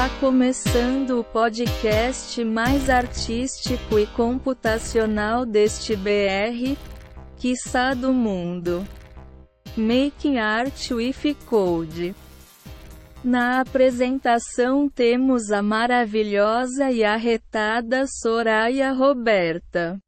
[0.00, 6.74] Está começando o podcast mais artístico e computacional deste BR,
[7.36, 8.82] quiçá do mundo.
[9.76, 12.14] Making Art with Code.
[13.22, 20.00] Na apresentação temos a maravilhosa e arretada Soraya Roberta.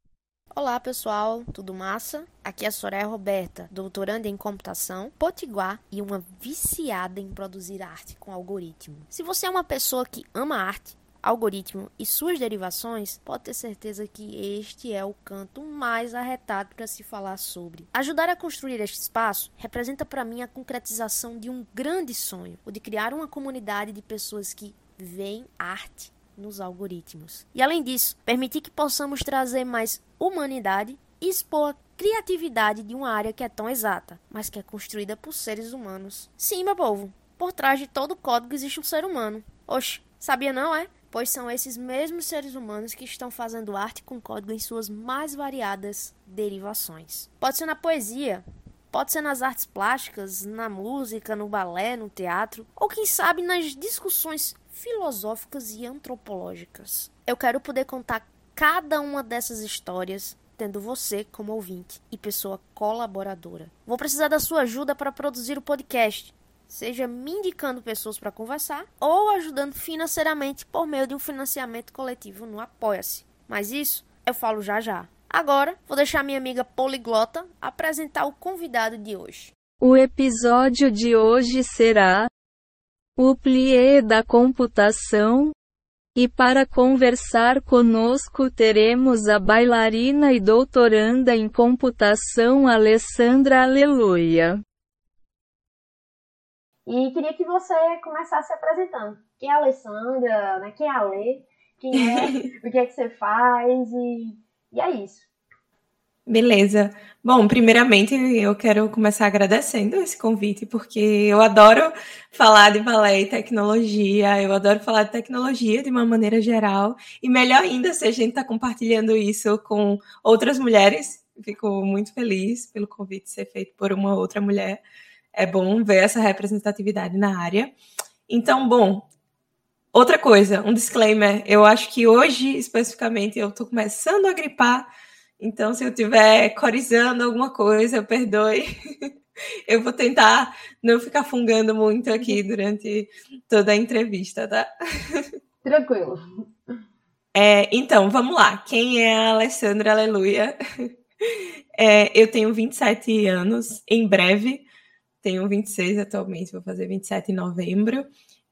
[0.55, 2.25] Olá pessoal, tudo massa?
[2.43, 8.15] Aqui é a Soraya Roberta, doutoranda em computação, potiguar e uma viciada em produzir arte
[8.17, 8.95] com algoritmo.
[9.09, 14.05] Se você é uma pessoa que ama arte, algoritmo e suas derivações, pode ter certeza
[14.05, 17.87] que este é o canto mais arretado para se falar sobre.
[17.91, 22.69] Ajudar a construir este espaço representa para mim a concretização de um grande sonho, o
[22.69, 27.45] de criar uma comunidade de pessoas que veem arte nos algoritmos.
[27.53, 33.09] E além disso, permitir que possamos trazer mais humanidade e expor a criatividade de uma
[33.09, 36.29] área que é tão exata, mas que é construída por seres humanos.
[36.35, 39.43] Sim, meu povo, por trás de todo código existe um ser humano.
[39.67, 40.87] Oxe, sabia não, é?
[41.09, 45.35] Pois são esses mesmos seres humanos que estão fazendo arte com código em suas mais
[45.35, 47.29] variadas derivações.
[47.39, 48.43] Pode ser na poesia,
[48.91, 53.75] pode ser nas artes plásticas, na música, no balé, no teatro, ou quem sabe nas
[53.75, 57.11] discussões filosóficas e antropológicas.
[57.25, 63.71] Eu quero poder contar cada uma dessas histórias tendo você como ouvinte e pessoa colaboradora.
[63.85, 66.33] Vou precisar da sua ajuda para produzir o podcast,
[66.67, 72.45] seja me indicando pessoas para conversar ou ajudando financeiramente por meio de um financiamento coletivo
[72.45, 73.25] no Apoia-se.
[73.47, 75.07] Mas isso eu falo já já.
[75.29, 79.51] Agora, vou deixar minha amiga poliglota apresentar o convidado de hoje.
[79.81, 82.27] O episódio de hoje será
[83.17, 85.51] o plié da computação.
[86.15, 94.61] E para conversar conosco teremos a bailarina e doutoranda em computação Alessandra Aleluia.
[96.85, 99.17] E queria que você começasse se apresentando.
[99.39, 100.71] Quem é a Alessandra, né?
[100.77, 101.43] quem é a Lê,
[101.79, 102.25] quem é,
[102.67, 104.37] o que é que você faz e,
[104.73, 105.32] e é isso.
[106.25, 106.89] Beleza.
[107.21, 111.91] Bom, primeiramente eu quero começar agradecendo esse convite, porque eu adoro
[112.31, 117.27] falar de balé e tecnologia, eu adoro falar de tecnologia de uma maneira geral, e
[117.27, 121.23] melhor ainda se a gente está compartilhando isso com outras mulheres.
[121.43, 124.81] Fico muito feliz pelo convite ser feito por uma outra mulher.
[125.33, 127.73] É bom ver essa representatividade na área.
[128.29, 129.09] Então, bom,
[129.91, 131.43] outra coisa, um disclaimer.
[131.45, 134.87] Eu acho que hoje, especificamente, eu estou começando a gripar
[135.43, 138.63] então, se eu estiver corizando alguma coisa, perdoe.
[139.67, 143.09] eu vou tentar não ficar fungando muito aqui durante
[143.49, 144.65] toda a entrevista, tá?
[145.61, 146.17] Tranquilo.
[147.33, 148.57] É, então, vamos lá.
[148.59, 150.57] Quem é a Alessandra Aleluia?
[151.75, 154.63] É, eu tenho 27 anos, em breve.
[155.23, 158.05] Tenho 26 atualmente, vou fazer 27 em novembro.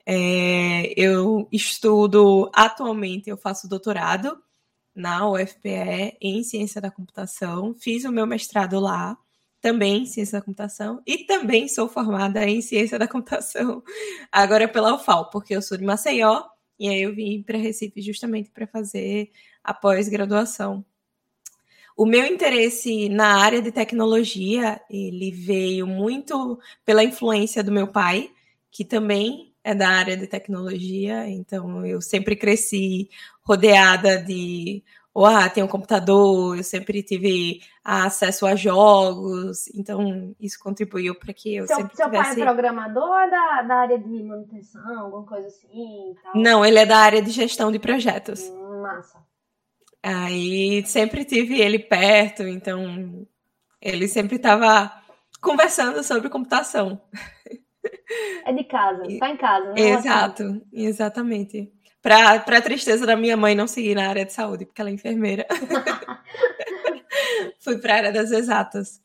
[0.05, 4.41] É, eu estudo atualmente, eu faço doutorado
[4.95, 9.17] na UFPE em ciência da computação, fiz o meu mestrado lá,
[9.61, 13.83] também em ciência da computação, e também sou formada em ciência da computação,
[14.31, 16.43] agora pela UFAL, porque eu sou de Maceió,
[16.79, 19.31] e aí eu vim para Recife justamente para fazer
[19.63, 20.83] a pós-graduação.
[21.95, 28.31] O meu interesse na área de tecnologia, ele veio muito pela influência do meu pai,
[28.71, 33.09] que também é da área de tecnologia, então eu sempre cresci
[33.43, 34.83] rodeada de
[35.13, 41.33] ou ah, tem um computador, eu sempre tive acesso a jogos, então isso contribuiu para
[41.33, 42.35] que eu seu, sempre seu tivesse...
[42.35, 46.15] pai é programador da, da área de manutenção, alguma coisa assim?
[46.23, 46.41] Tal?
[46.41, 48.41] Não, ele é da área de gestão de projetos.
[48.49, 49.19] Hum, massa.
[50.01, 53.27] Aí sempre tive ele perto, então
[53.81, 54.91] ele sempre estava
[55.41, 57.01] conversando sobre computação.
[58.45, 59.73] É de casa, está em casa.
[59.73, 59.81] Né?
[59.81, 61.71] Exato, exatamente.
[62.01, 64.93] Para a tristeza da minha mãe não seguir na área de saúde, porque ela é
[64.93, 65.45] enfermeira.
[67.59, 68.99] Fui para a área das exatas.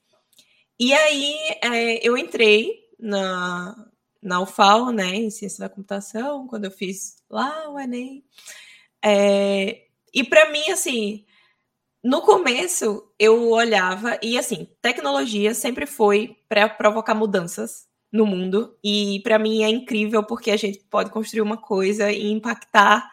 [0.78, 3.74] E aí é, eu entrei na,
[4.22, 8.24] na UFAL, né, em ciência da computação, quando eu fiz lá o Enem.
[9.04, 9.82] É,
[10.12, 11.24] e para mim, assim,
[12.02, 18.76] no começo eu olhava e assim, tecnologia sempre foi para provocar mudanças no mundo.
[18.84, 23.08] E para mim é incrível porque a gente pode construir uma coisa e impactar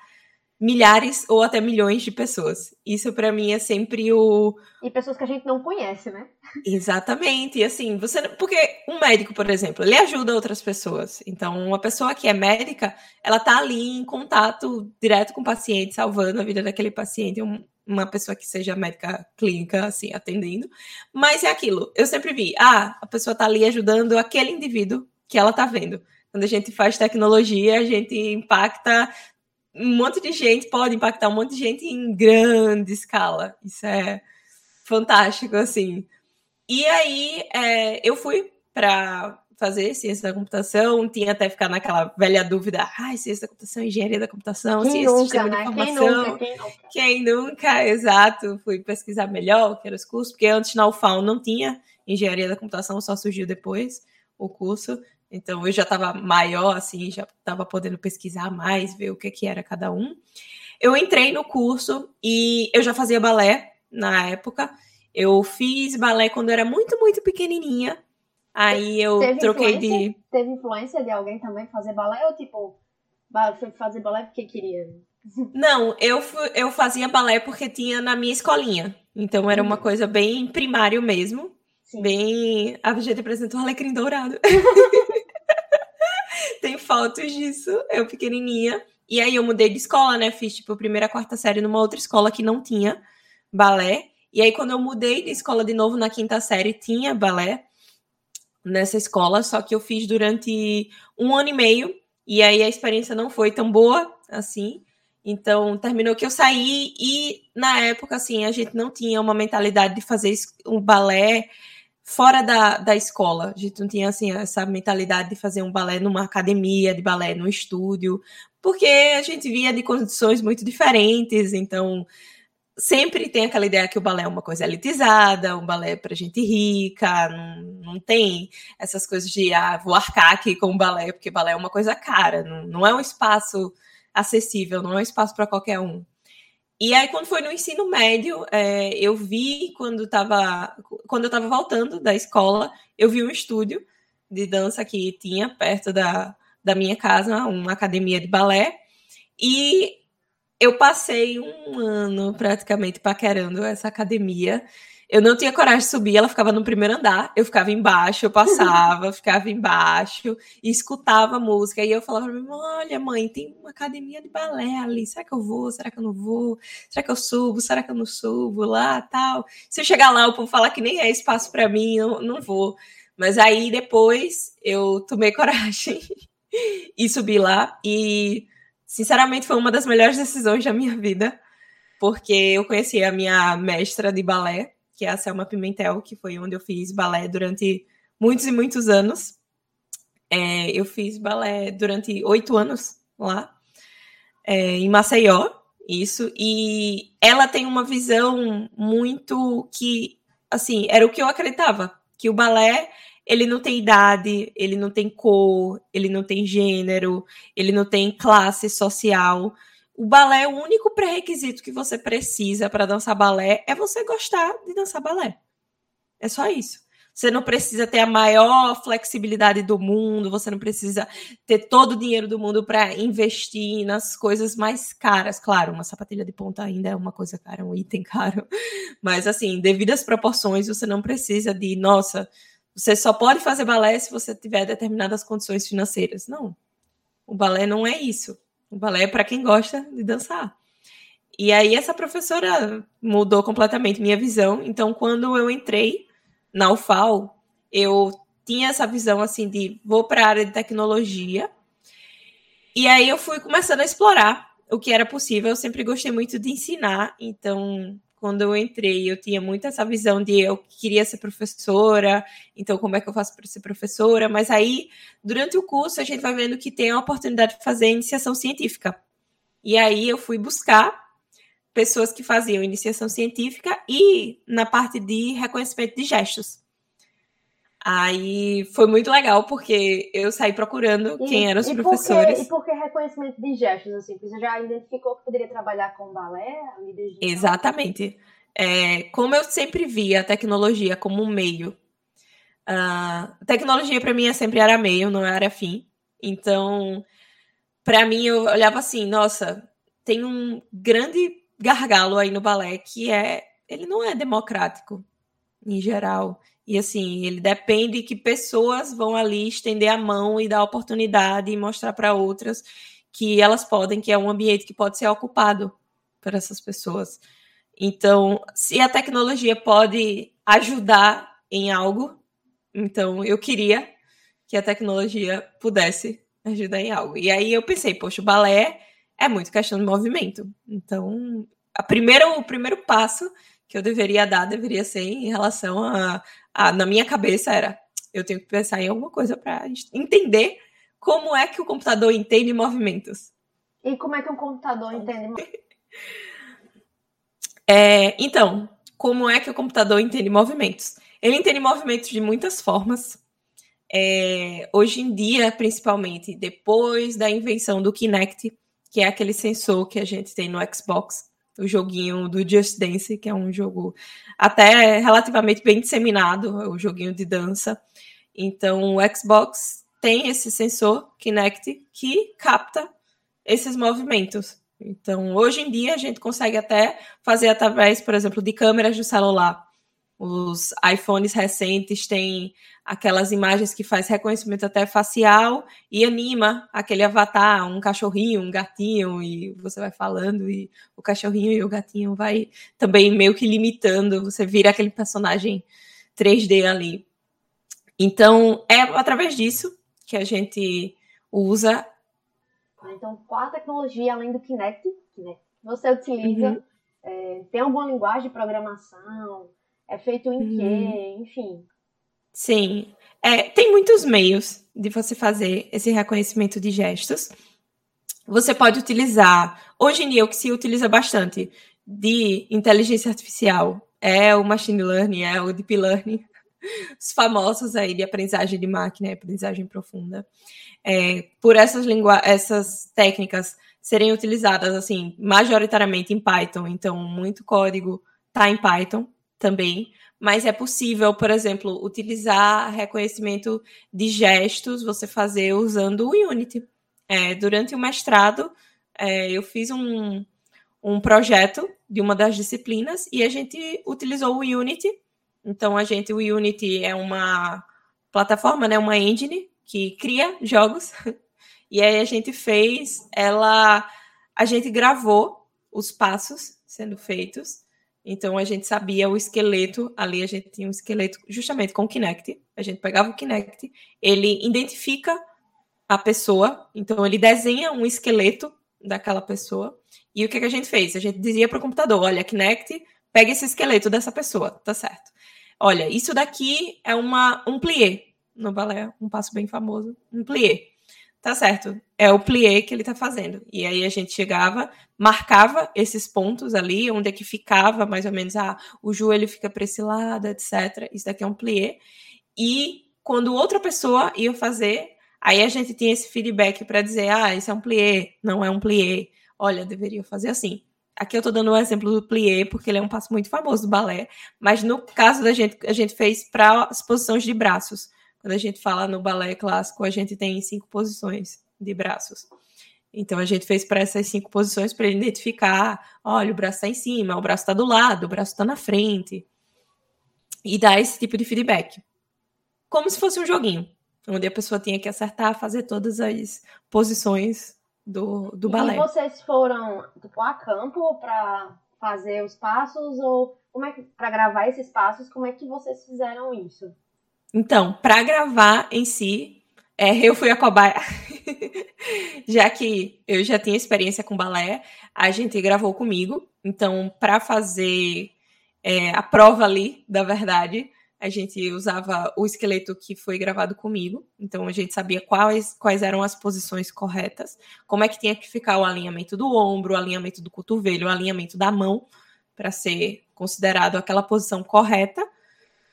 [0.63, 2.73] milhares ou até milhões de pessoas.
[2.85, 6.25] Isso para mim é sempre o e pessoas que a gente não conhece, né?
[6.65, 7.59] Exatamente.
[7.59, 8.55] E assim, você porque
[8.87, 11.21] um médico, por exemplo, ele ajuda outras pessoas.
[11.27, 15.95] Então, uma pessoa que é médica, ela tá ali em contato direto com o paciente,
[15.95, 17.41] salvando a vida daquele paciente,
[17.85, 20.69] uma pessoa que seja médica clínica, assim, atendendo.
[21.11, 25.37] Mas é aquilo, eu sempre vi, ah, a pessoa tá ali ajudando aquele indivíduo que
[25.37, 26.01] ela tá vendo.
[26.31, 29.07] Quando a gente faz tecnologia, a gente impacta
[29.75, 33.55] um monte de gente, pode impactar um monte de gente em grande escala.
[33.63, 34.21] Isso é
[34.83, 36.05] fantástico, assim.
[36.67, 42.43] E aí, é, eu fui para fazer ciência da computação, tinha até ficar naquela velha
[42.43, 45.61] dúvida, ai, ciência da computação, engenharia da computação, Quem ciência nunca, sistema de né?
[45.61, 45.95] informação.
[45.95, 46.89] Quem nunca, quem nunca?
[46.91, 51.41] Quem nunca, exato, fui pesquisar melhor, que eram os cursos, porque antes na UFAL não
[51.41, 54.01] tinha engenharia da computação, só surgiu depois
[54.37, 55.01] o curso.
[55.35, 59.47] Então eu já estava maior, assim, já estava podendo pesquisar mais, ver o que, que
[59.47, 60.15] era cada um.
[60.79, 64.69] Eu entrei no curso e eu já fazia balé na época.
[65.13, 67.97] Eu fiz balé quando eu era muito, muito pequenininha.
[68.53, 70.15] Aí eu Teve troquei de.
[70.31, 72.27] Teve influência de alguém também fazer balé?
[72.27, 72.79] Ou tipo,
[73.59, 74.87] foi fazer balé porque queria?
[75.53, 76.21] Não, eu,
[76.53, 78.95] eu fazia balé porque tinha na minha escolinha.
[79.15, 79.81] Então era uma Uhum.
[79.81, 81.51] coisa bem primário mesmo.
[81.83, 82.01] Sim.
[82.01, 82.77] Bem.
[82.83, 84.37] A gente apresentou um alecrim dourado.
[86.83, 88.83] Fotos disso, eu pequenininha.
[89.09, 90.31] E aí eu mudei de escola, né?
[90.31, 93.01] Fiz, tipo, primeira, quarta série numa outra escola que não tinha
[93.51, 94.09] balé.
[94.31, 97.65] E aí, quando eu mudei de escola de novo na quinta série, tinha balé
[98.63, 101.95] nessa escola, só que eu fiz durante um ano e meio.
[102.25, 104.83] E aí a experiência não foi tão boa assim.
[105.25, 109.95] Então, terminou que eu saí e, na época, assim, a gente não tinha uma mentalidade
[109.95, 110.33] de fazer
[110.65, 111.49] um balé
[112.03, 113.53] fora da, da escola.
[113.55, 117.33] A gente não tinha, assim, essa mentalidade de fazer um balé numa academia, de balé
[117.33, 118.21] num estúdio,
[118.61, 122.05] porque a gente via de condições muito diferentes, então
[122.77, 126.41] sempre tem aquela ideia que o balé é uma coisa elitizada, um balé para gente
[126.41, 127.61] rica, não,
[127.93, 128.49] não tem
[128.79, 131.95] essas coisas de, ah, vou arcar aqui com o balé, porque balé é uma coisa
[131.95, 133.73] cara, não, não é um espaço
[134.13, 136.05] acessível, não é um espaço para qualquer um.
[136.85, 140.75] E aí, quando foi no ensino médio, é, eu vi quando, tava,
[141.07, 143.81] quando eu estava voltando da escola, eu vi um estúdio
[144.29, 148.77] de dança que tinha perto da, da minha casa, uma academia de balé,
[149.41, 149.93] e
[150.59, 154.61] eu passei um ano praticamente paquerando essa academia.
[155.13, 158.31] Eu não tinha coragem de subir, ela ficava no primeiro andar, eu ficava embaixo, eu
[158.31, 161.85] passava, ficava embaixo e escutava música.
[161.85, 165.05] E eu falava pra mim: olha, mãe, tem uma academia de balé ali.
[165.05, 165.71] Será que eu vou?
[165.71, 166.57] Será que eu não vou?
[166.89, 167.61] Será que eu subo?
[167.61, 168.65] Será que eu não subo?
[168.65, 169.45] Lá tal.
[169.69, 172.41] Se eu chegar lá, o povo falar que nem é espaço para mim, eu não
[172.41, 172.75] vou.
[173.15, 176.01] Mas aí depois eu tomei coragem
[176.97, 177.79] e subi lá.
[177.85, 178.47] E
[178.87, 181.39] sinceramente foi uma das melhores decisões da minha vida,
[181.99, 186.39] porque eu conheci a minha mestra de balé, que é a Selma Pimentel, que foi
[186.39, 187.85] onde eu fiz balé durante
[188.17, 189.37] muitos e muitos anos.
[190.29, 193.53] É, eu fiz balé durante oito anos lá,
[194.47, 195.51] é, em Maceió,
[195.87, 200.17] isso, e ela tem uma visão muito que,
[200.49, 202.89] assim, era o que eu acreditava, que o balé
[203.27, 207.25] ele não tem idade, ele não tem cor, ele não tem gênero,
[207.57, 209.53] ele não tem classe social.
[209.95, 214.73] O balé, o único pré-requisito que você precisa para dançar balé é você gostar de
[214.73, 215.37] dançar balé.
[216.19, 216.83] É só isso.
[217.13, 221.07] Você não precisa ter a maior flexibilidade do mundo, você não precisa
[221.45, 225.39] ter todo o dinheiro do mundo para investir nas coisas mais caras.
[225.39, 228.47] Claro, uma sapatilha de ponta ainda é uma coisa cara, um item caro.
[228.99, 232.27] Mas, assim, devido às proporções, você não precisa de, nossa,
[232.75, 236.27] você só pode fazer balé se você tiver determinadas condições financeiras.
[236.27, 236.55] Não.
[237.27, 238.35] O balé não é isso.
[238.73, 240.57] O balé é para quem gosta de dançar.
[241.37, 244.63] E aí essa professora mudou completamente minha visão.
[244.63, 246.07] Então, quando eu entrei
[246.51, 247.37] na UFAL,
[247.71, 248.11] eu
[248.43, 251.51] tinha essa visão assim de vou para a área de tecnologia.
[252.75, 255.51] E aí eu fui começando a explorar o que era possível.
[255.51, 260.23] Eu sempre gostei muito de ensinar, então quando eu entrei, eu tinha muito essa visão
[260.23, 262.25] de eu queria ser professora,
[262.55, 264.29] então como é que eu faço para ser professora?
[264.29, 264.87] Mas aí,
[265.21, 268.95] durante o curso, a gente vai vendo que tem a oportunidade de fazer iniciação científica.
[269.61, 270.97] E aí eu fui buscar
[271.73, 276.62] pessoas que faziam iniciação científica e na parte de reconhecimento de gestos.
[277.85, 282.37] Aí foi muito legal, porque eu saí procurando E- quem eram os e professores.
[282.37, 284.17] que- e por que reconhecimento de gestos, assim?
[284.17, 287.05] Você já identificou que poderia trabalhar com balé então?
[287.21, 288.17] Exatamente.
[288.55, 291.75] É, como eu sempre vi a tecnologia como um meio,
[292.65, 295.85] a tecnologia para mim é sempre era meio, não era fim.
[296.21, 297.03] Então,
[297.83, 299.69] para mim, eu olhava assim: nossa,
[300.05, 303.43] tem um grande gargalo aí no balé que é.
[303.67, 305.03] Ele não é democrático,
[305.65, 306.39] em geral.
[306.65, 311.57] E assim, ele depende que pessoas vão ali estender a mão e dar oportunidade e
[311.57, 312.63] mostrar para outras
[313.11, 315.71] que elas podem, que é um ambiente que pode ser ocupado
[316.21, 317.19] por essas pessoas.
[317.79, 322.17] Então, se a tecnologia pode ajudar em algo,
[322.73, 323.89] então eu queria
[324.47, 327.17] que a tecnologia pudesse ajuda em algo.
[327.17, 328.81] E aí eu pensei, poxa, o balé
[329.17, 330.47] é muito questão de movimento.
[330.67, 333.29] Então, a primeira, o primeiro passo
[333.73, 337.79] que eu deveria dar deveria ser em relação a, a na minha cabeça era
[338.13, 340.59] eu tenho que pensar em alguma coisa para entender
[340.99, 343.31] como é que o computador entende movimentos.
[343.83, 345.33] E como é que um computador entende
[347.67, 350.99] é, então, como é que o computador entende movimentos?
[351.19, 353.17] Ele entende movimentos de muitas formas.
[353.91, 358.55] É, hoje em dia, principalmente, depois da invenção do Kinect,
[358.91, 363.17] que é aquele sensor que a gente tem no Xbox, o joguinho do Just Dance,
[363.17, 363.95] que é um jogo
[364.37, 367.79] até relativamente bem disseminado, é o joguinho de dança.
[368.35, 372.89] Então, o Xbox tem esse sensor Kinect que capta
[373.45, 374.57] esses movimentos.
[374.79, 379.03] Então, hoje em dia, a gente consegue até fazer através, por exemplo, de câmeras do
[379.03, 379.65] celular.
[380.25, 382.53] Os iPhones recentes têm
[382.85, 389.21] aquelas imagens que faz reconhecimento até facial e anima aquele avatar, um cachorrinho, um gatinho,
[389.21, 394.23] e você vai falando e o cachorrinho e o gatinho vai também meio que limitando,
[394.23, 395.61] você vira aquele personagem
[396.15, 397.05] 3D ali.
[397.99, 400.95] Então, é através disso que a gente
[401.29, 401.85] usa
[402.95, 406.49] então, qual a tecnologia além do Kinect, Kinect você utiliza?
[406.49, 406.63] Uhum.
[407.03, 409.49] É, tem uma boa linguagem de programação?
[409.89, 410.57] É feito em uhum.
[410.57, 411.15] quê?
[411.21, 411.65] Enfim.
[412.33, 412.93] Sim.
[413.21, 417.29] É, tem muitos meios de você fazer esse reconhecimento de gestos.
[418.27, 421.51] Você pode utilizar, hoje em dia, o que se utiliza bastante
[421.85, 426.23] de inteligência artificial é o machine learning, é o deep learning,
[426.99, 430.25] os famosos aí de aprendizagem de máquina, aprendizagem profunda
[430.83, 431.85] é, por essas,
[432.23, 439.07] essas técnicas serem utilizadas assim majoritariamente em Python, então muito código está em Python
[439.43, 446.65] também, mas é possível, por exemplo, utilizar reconhecimento de gestos, você fazer usando o Unity.
[447.09, 448.49] É, durante o mestrado,
[448.97, 450.25] é, eu fiz um,
[450.81, 454.89] um projeto de uma das disciplinas e a gente utilizou o Unity.
[455.43, 457.61] Então, a gente, o Unity é uma
[458.09, 460.93] plataforma, né, uma engine que cria jogos.
[461.71, 463.89] E aí a gente fez, ela,
[464.35, 467.62] a gente gravou os passos sendo feitos.
[468.05, 471.87] Então a gente sabia o esqueleto, ali a gente tinha um esqueleto justamente com o
[471.87, 472.39] Kinect.
[472.55, 475.17] A gente pegava o Kinect, ele identifica
[475.87, 478.51] a pessoa, então ele desenha um esqueleto
[478.83, 479.79] daquela pessoa.
[480.13, 480.95] E o que, que a gente fez?
[480.95, 485.11] A gente dizia para o computador: olha, Kinect, pega esse esqueleto dessa pessoa, tá certo.
[485.59, 488.03] Olha, isso daqui é uma, um plié
[488.35, 490.72] no balé, um passo bem famoso, um plié.
[491.23, 493.41] Tá certo, é o plié que ele tá fazendo.
[493.51, 498.11] E aí a gente chegava, marcava esses pontos ali, onde é que ficava mais ou
[498.11, 500.89] menos, ah, o joelho fica para esse lado, etc.
[500.91, 501.77] Isso daqui é um plié.
[502.37, 507.33] E quando outra pessoa ia fazer, aí a gente tinha esse feedback para dizer, ah,
[507.33, 509.07] isso é um plié, não é um plié.
[509.39, 510.61] Olha, deveria fazer assim.
[510.93, 513.63] Aqui eu estou dando um exemplo do plié, porque ele é um passo muito famoso
[513.63, 514.09] do balé,
[514.41, 517.92] mas no caso da gente, a gente fez para as posições de braços.
[518.23, 522.25] Quando a gente fala no balé clássico, a gente tem cinco posições de braços.
[522.93, 526.67] Então a gente fez para essas cinco posições para ele identificar: olha, o braço está
[526.69, 529.27] em cima, o braço está do lado, o braço está na frente.
[530.41, 531.83] E dar esse tipo de feedback.
[532.69, 533.69] Como se fosse um joguinho,
[534.07, 538.75] onde a pessoa tinha que acertar, fazer todas as posições do, do balé.
[538.75, 544.09] E vocês foram tipo, a campo para fazer os passos ou como é que para
[544.09, 546.73] gravar esses passos, como é que vocês fizeram isso?
[547.33, 549.41] Então, para gravar em si,
[549.77, 550.75] é, eu fui a cobaia.
[552.27, 554.63] já que eu já tinha experiência com balé,
[554.93, 556.29] a gente gravou comigo.
[556.43, 558.11] Então, para fazer
[558.61, 564.07] é, a prova ali da verdade, a gente usava o esqueleto que foi gravado comigo.
[564.19, 568.29] Então, a gente sabia quais, quais eram as posições corretas, como é que tinha que
[568.29, 571.87] ficar o alinhamento do ombro, o alinhamento do cotovelo, o alinhamento da mão,
[572.35, 575.03] para ser considerado aquela posição correta.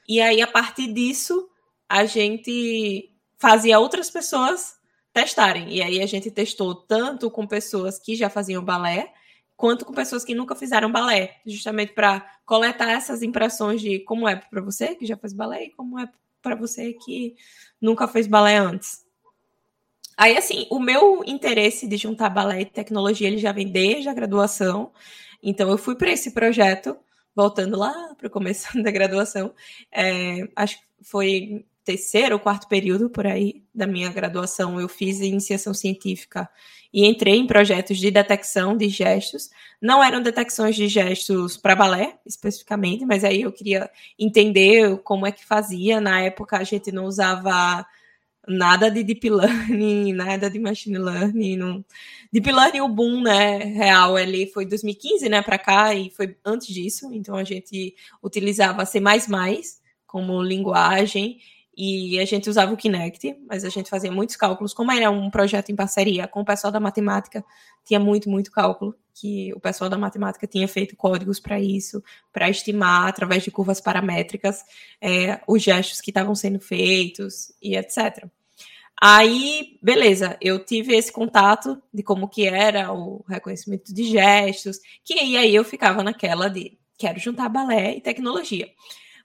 [0.09, 1.50] E aí, a partir disso,
[1.91, 4.79] a gente fazia outras pessoas
[5.13, 5.75] testarem.
[5.75, 9.13] E aí a gente testou tanto com pessoas que já faziam balé,
[9.57, 14.37] quanto com pessoas que nunca fizeram balé, justamente para coletar essas impressões de como é
[14.37, 16.09] para você que já fez balé e como é
[16.41, 17.35] para você que
[17.81, 19.05] nunca fez balé antes.
[20.17, 24.15] Aí, assim, o meu interesse de juntar balé e tecnologia, ele já vem desde a
[24.15, 24.93] graduação.
[25.43, 26.97] Então, eu fui para esse projeto
[27.35, 29.53] voltando lá para o começo da graduação,
[29.91, 35.21] é, acho que foi terceiro ou quarto período por aí da minha graduação, eu fiz
[35.21, 36.49] iniciação científica
[36.93, 39.51] e entrei em projetos de detecção de gestos.
[39.81, 45.33] Não eram detecções de gestos para balé, especificamente, mas aí eu queria entender como é
[45.33, 46.01] que fazia.
[46.01, 47.87] Na época a gente não usava
[48.47, 51.57] nada de deep learning, nada de machine learning.
[51.57, 51.85] Não...
[52.33, 56.69] Deep learning, o boom, né, real, ele foi 2015, né, para cá, e foi antes
[56.69, 59.01] disso, então a gente utilizava C++
[60.07, 61.39] como linguagem,
[61.83, 64.75] e a gente usava o Kinect, mas a gente fazia muitos cálculos.
[64.75, 67.43] Como era um projeto em parceria com o pessoal da matemática,
[67.83, 72.51] tinha muito, muito cálculo, que o pessoal da matemática tinha feito códigos para isso, para
[72.51, 74.63] estimar, através de curvas paramétricas,
[75.01, 78.27] é, os gestos que estavam sendo feitos e etc.
[79.01, 85.15] Aí, beleza, eu tive esse contato de como que era o reconhecimento de gestos, que
[85.15, 88.69] aí eu ficava naquela de quero juntar balé e tecnologia.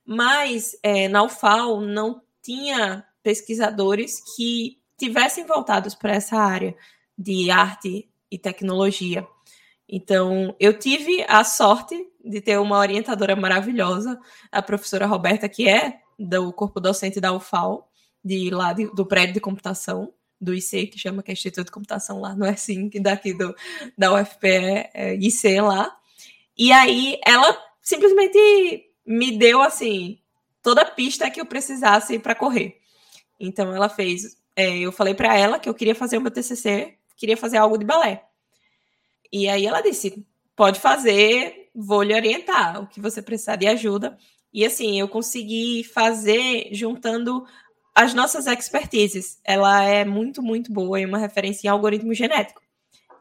[0.05, 6.75] Mas é, na UFAL não tinha pesquisadores que tivessem voltados para essa área
[7.17, 9.27] de arte e tecnologia.
[9.89, 14.19] Então, eu tive a sorte de ter uma orientadora maravilhosa,
[14.51, 17.89] a professora Roberta, que é do corpo docente da UFAL,
[18.23, 21.71] de lá de, do prédio de computação, do IC, que chama que é Instituto de
[21.71, 23.55] Computação lá no S5, daqui do,
[23.97, 25.95] da UFPE, é, IC lá.
[26.57, 30.19] E aí, ela simplesmente me deu, assim,
[30.65, 32.79] toda a pista que eu precisasse para correr.
[33.39, 36.95] Então ela fez, é, eu falei para ela que eu queria fazer o meu TCC,
[37.15, 38.23] queria fazer algo de balé.
[39.31, 44.17] E aí ela disse: "Pode fazer, vou lhe orientar, o que você precisar de ajuda".
[44.51, 47.45] E assim, eu consegui fazer juntando
[47.93, 49.39] as nossas expertises.
[49.43, 52.61] Ela é muito, muito boa e uma referência em algoritmo genético.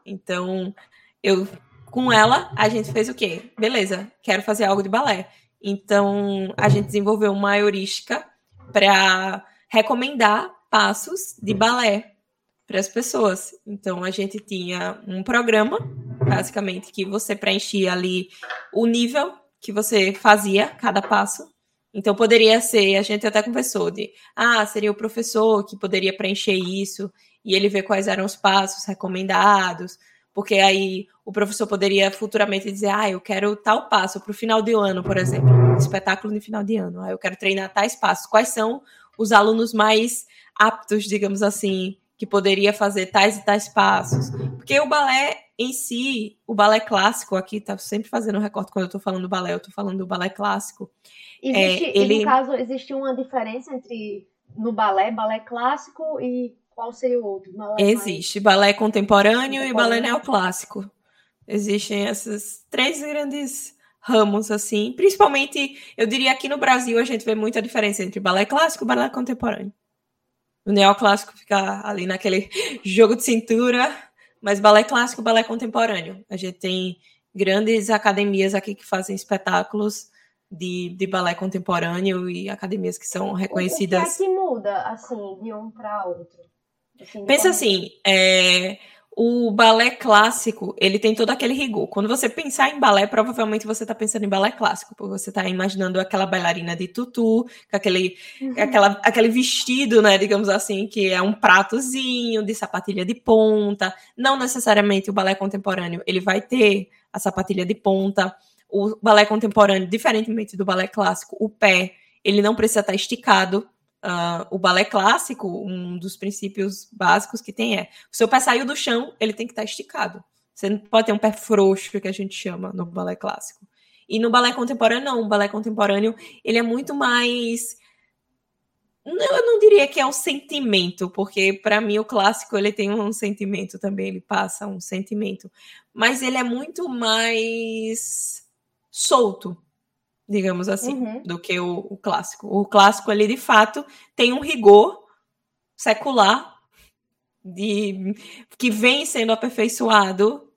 [0.03, 0.73] Então,
[1.21, 1.47] eu
[1.91, 3.53] com ela, a gente fez o quê?
[3.57, 5.29] Beleza, quero fazer algo de balé.
[5.67, 8.23] Então, a gente desenvolveu uma heurística
[8.71, 12.11] para recomendar passos de balé
[12.67, 13.51] para as pessoas.
[13.65, 15.79] Então, a gente tinha um programa,
[16.23, 18.29] basicamente, que você preenchia ali
[18.71, 21.49] o nível que você fazia cada passo.
[21.91, 26.53] Então, poderia ser, a gente até conversou de, ah, seria o professor que poderia preencher
[26.53, 27.11] isso
[27.43, 29.97] e ele ver quais eram os passos recomendados,
[30.35, 34.61] porque aí o professor poderia futuramente dizer, ah, eu quero tal passo para o final
[34.61, 38.27] de ano, por exemplo, espetáculo de final de ano, ah, eu quero treinar tais passos.
[38.27, 38.81] Quais são
[39.17, 44.29] os alunos mais aptos, digamos assim, que poderia fazer tais e tais passos?
[44.57, 48.87] Porque o balé em si, o balé clássico, aqui tá sempre fazendo recorte quando eu
[48.87, 50.91] estou falando do balé, eu estou falando do balé clássico.
[51.41, 52.19] Existe, é, ele...
[52.19, 57.53] no caso, existe uma diferença entre no balé, balé clássico e qual seria o outro?
[57.79, 58.57] Existe mais...
[58.57, 60.89] balé contemporâneo, e balé neoclássico.
[61.47, 64.93] Existem esses três grandes ramos, assim.
[64.95, 68.87] Principalmente, eu diria aqui no Brasil, a gente vê muita diferença entre balé clássico e
[68.87, 69.73] balé contemporâneo.
[70.65, 72.49] O neoclássico fica ali naquele
[72.83, 73.95] jogo de cintura,
[74.41, 76.25] mas balé clássico e balé contemporâneo.
[76.29, 76.97] A gente tem
[77.33, 80.09] grandes academias aqui que fazem espetáculos
[80.51, 84.01] de, de balé contemporâneo e academias que são reconhecidas.
[84.01, 86.39] O que é que muda, assim, de um para outro?
[87.01, 87.53] Assim, Pensa como...
[87.53, 88.77] assim, é,
[89.17, 91.87] o balé clássico, ele tem todo aquele rigor.
[91.87, 95.47] Quando você pensar em balé, provavelmente você está pensando em balé clássico, porque você está
[95.47, 98.55] imaginando aquela bailarina de tutu, com aquele, uhum.
[98.57, 103.95] aquela, aquele vestido, né, digamos assim, que é um pratozinho de sapatilha de ponta.
[104.17, 108.35] Não necessariamente o balé contemporâneo, ele vai ter a sapatilha de ponta.
[108.69, 113.65] O balé contemporâneo, diferentemente do balé clássico, o pé, ele não precisa estar tá esticado,
[114.05, 118.63] Uh, o balé clássico, um dos princípios básicos que tem é: o seu pé saiu
[118.63, 120.23] do chão, ele tem que estar tá esticado.
[120.53, 123.65] Você não pode ter um pé frouxo, que a gente chama no balé clássico.
[124.07, 125.21] E no balé contemporâneo, não.
[125.21, 127.77] O balé contemporâneo, ele é muito mais.
[129.03, 133.11] Eu não diria que é um sentimento, porque para mim o clássico ele tem um
[133.11, 135.51] sentimento também, ele passa um sentimento.
[135.93, 138.43] Mas ele é muito mais
[138.91, 139.57] solto
[140.27, 141.23] digamos assim, uhum.
[141.23, 142.47] do que o, o, clássico.
[142.47, 143.85] O clássico, ele de fato
[144.15, 145.05] tem um rigor
[145.75, 146.55] secular
[147.43, 148.15] de
[148.57, 150.51] que vem sendo aperfeiçoado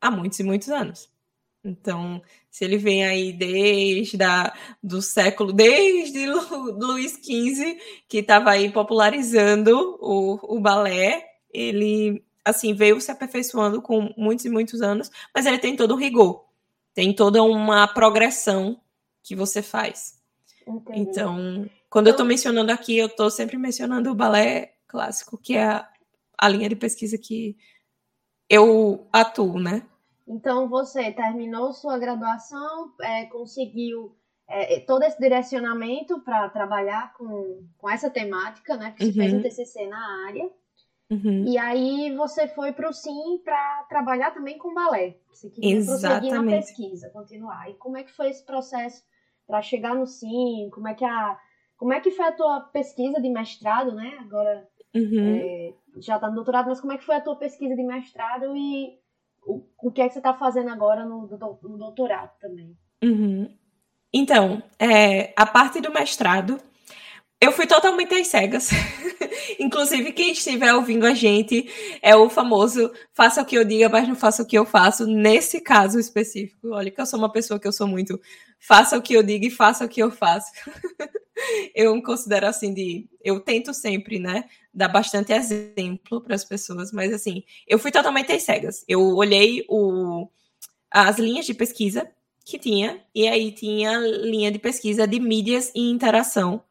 [0.00, 1.08] há muitos e muitos anos.
[1.64, 8.50] Então, se ele vem aí desde a, do século, desde Lu, Luís XV, que estava
[8.50, 15.10] aí popularizando o, o balé, ele assim veio se aperfeiçoando com muitos e muitos anos,
[15.34, 16.44] mas ele tem todo o rigor,
[16.94, 18.80] tem toda uma progressão
[19.26, 20.22] que você faz.
[20.66, 21.00] Entendi.
[21.00, 25.56] Então, quando então, eu estou mencionando aqui, eu estou sempre mencionando o balé clássico, que
[25.56, 25.88] é a,
[26.38, 27.56] a linha de pesquisa que
[28.48, 29.82] eu atuo, né?
[30.28, 34.16] Então, você terminou sua graduação, é, conseguiu
[34.48, 38.92] é, todo esse direcionamento para trabalhar com, com essa temática, né?
[38.92, 39.14] Que você uhum.
[39.14, 40.50] fez o TCC na área.
[41.10, 41.44] Uhum.
[41.46, 45.16] E aí você foi para o SIM para trabalhar também com balé.
[45.32, 46.30] Você queria Exatamente.
[46.30, 47.70] prosseguir na pesquisa, continuar.
[47.70, 49.04] E como é que foi esse processo
[49.46, 50.68] para chegar no sim?
[50.72, 51.38] Como é que a
[51.76, 54.16] como é que foi a tua pesquisa de mestrado, né?
[54.20, 55.36] Agora Uhum.
[55.36, 58.56] É, já está no doutorado, mas como é que foi a tua pesquisa de mestrado
[58.56, 58.98] e
[59.44, 62.74] o, o que é que você está fazendo agora no, no doutorado também?
[63.04, 63.54] Uhum.
[64.12, 66.58] Então, é, a parte do mestrado,
[67.38, 68.70] eu fui totalmente às cegas.
[69.60, 71.68] Inclusive, quem estiver ouvindo a gente
[72.00, 75.06] é o famoso faça o que eu diga, mas não faça o que eu faço.
[75.06, 78.18] Nesse caso específico, olha que eu sou uma pessoa que eu sou muito
[78.58, 80.50] faça o que eu digo e faça o que eu faço.
[81.74, 83.08] eu me considero assim de.
[83.22, 84.44] Eu tento sempre, né?
[84.72, 88.84] Dar bastante exemplo para as pessoas, mas assim, eu fui totalmente às cegas.
[88.88, 90.28] Eu olhei o,
[90.90, 92.10] as linhas de pesquisa
[92.44, 96.62] que tinha, e aí tinha linha de pesquisa de mídias e interação,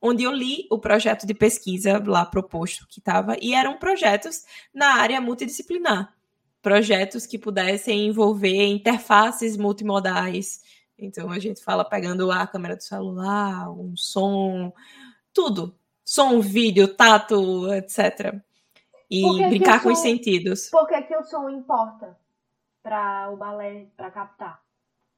[0.00, 4.96] onde eu li o projeto de pesquisa lá proposto que estava, e eram projetos na
[4.96, 6.14] área multidisciplinar.
[6.60, 10.60] Projetos que pudessem envolver interfaces multimodais.
[11.04, 14.72] Então a gente fala pegando a câmera do celular, um som,
[15.32, 15.74] tudo.
[16.04, 18.34] Som, vídeo, tato, etc.
[19.10, 20.68] E brincar com som, os sentidos.
[20.70, 22.16] Por que, que o som importa
[22.82, 24.60] para o balé, para captar?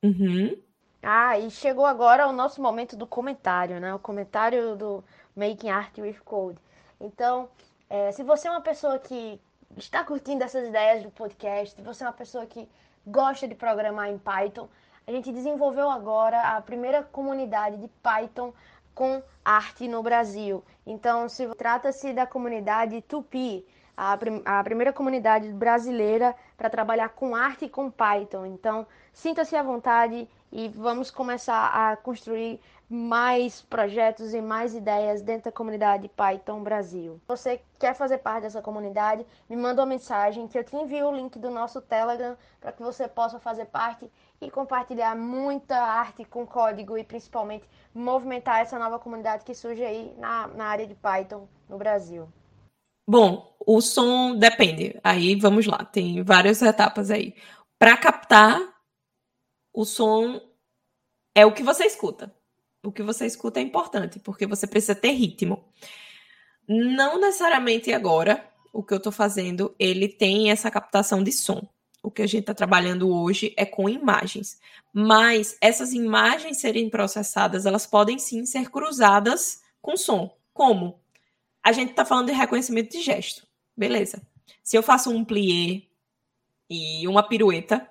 [0.02, 0.56] Uhum.
[1.02, 3.94] Ah, e chegou agora o nosso momento do comentário, né?
[3.94, 5.04] O comentário do
[5.36, 6.58] Making Art with Code.
[7.00, 7.48] Então,
[7.88, 9.40] é, se você é uma pessoa que
[9.76, 12.68] está curtindo essas ideias do podcast, se você é uma pessoa que
[13.06, 14.68] gosta de programar em Python,
[15.06, 18.52] a gente desenvolveu agora a primeira comunidade de Python
[18.94, 20.64] com arte no Brasil.
[20.86, 27.34] Então, se trata-se da comunidade Tupi, a, prim a primeira comunidade brasileira para trabalhar com
[27.34, 28.46] arte e com Python.
[28.46, 35.46] Então, sinta-se à vontade e vamos começar a construir mais projetos e mais ideias dentro
[35.46, 37.14] da comunidade Python Brasil.
[37.22, 41.08] Se você quer fazer parte dessa comunidade, me manda uma mensagem que eu te envio
[41.08, 44.10] o link do nosso Telegram para que você possa fazer parte
[44.44, 50.14] e compartilhar muita arte com código e principalmente movimentar essa nova comunidade que surge aí
[50.18, 52.28] na, na área de Python no Brasil.
[53.06, 54.98] Bom, o som depende.
[55.02, 57.34] Aí vamos lá, tem várias etapas aí.
[57.78, 58.60] Para captar,
[59.72, 60.40] o som
[61.34, 62.34] é o que você escuta.
[62.82, 65.64] O que você escuta é importante, porque você precisa ter ritmo.
[66.68, 71.66] Não necessariamente agora, o que eu estou fazendo, ele tem essa captação de som.
[72.04, 74.60] O que a gente está trabalhando hoje é com imagens.
[74.92, 80.36] Mas essas imagens serem processadas, elas podem sim ser cruzadas com som.
[80.52, 81.00] Como?
[81.62, 83.46] A gente está falando de reconhecimento de gesto.
[83.74, 84.20] Beleza.
[84.62, 85.84] Se eu faço um plié
[86.68, 87.88] e uma pirueta,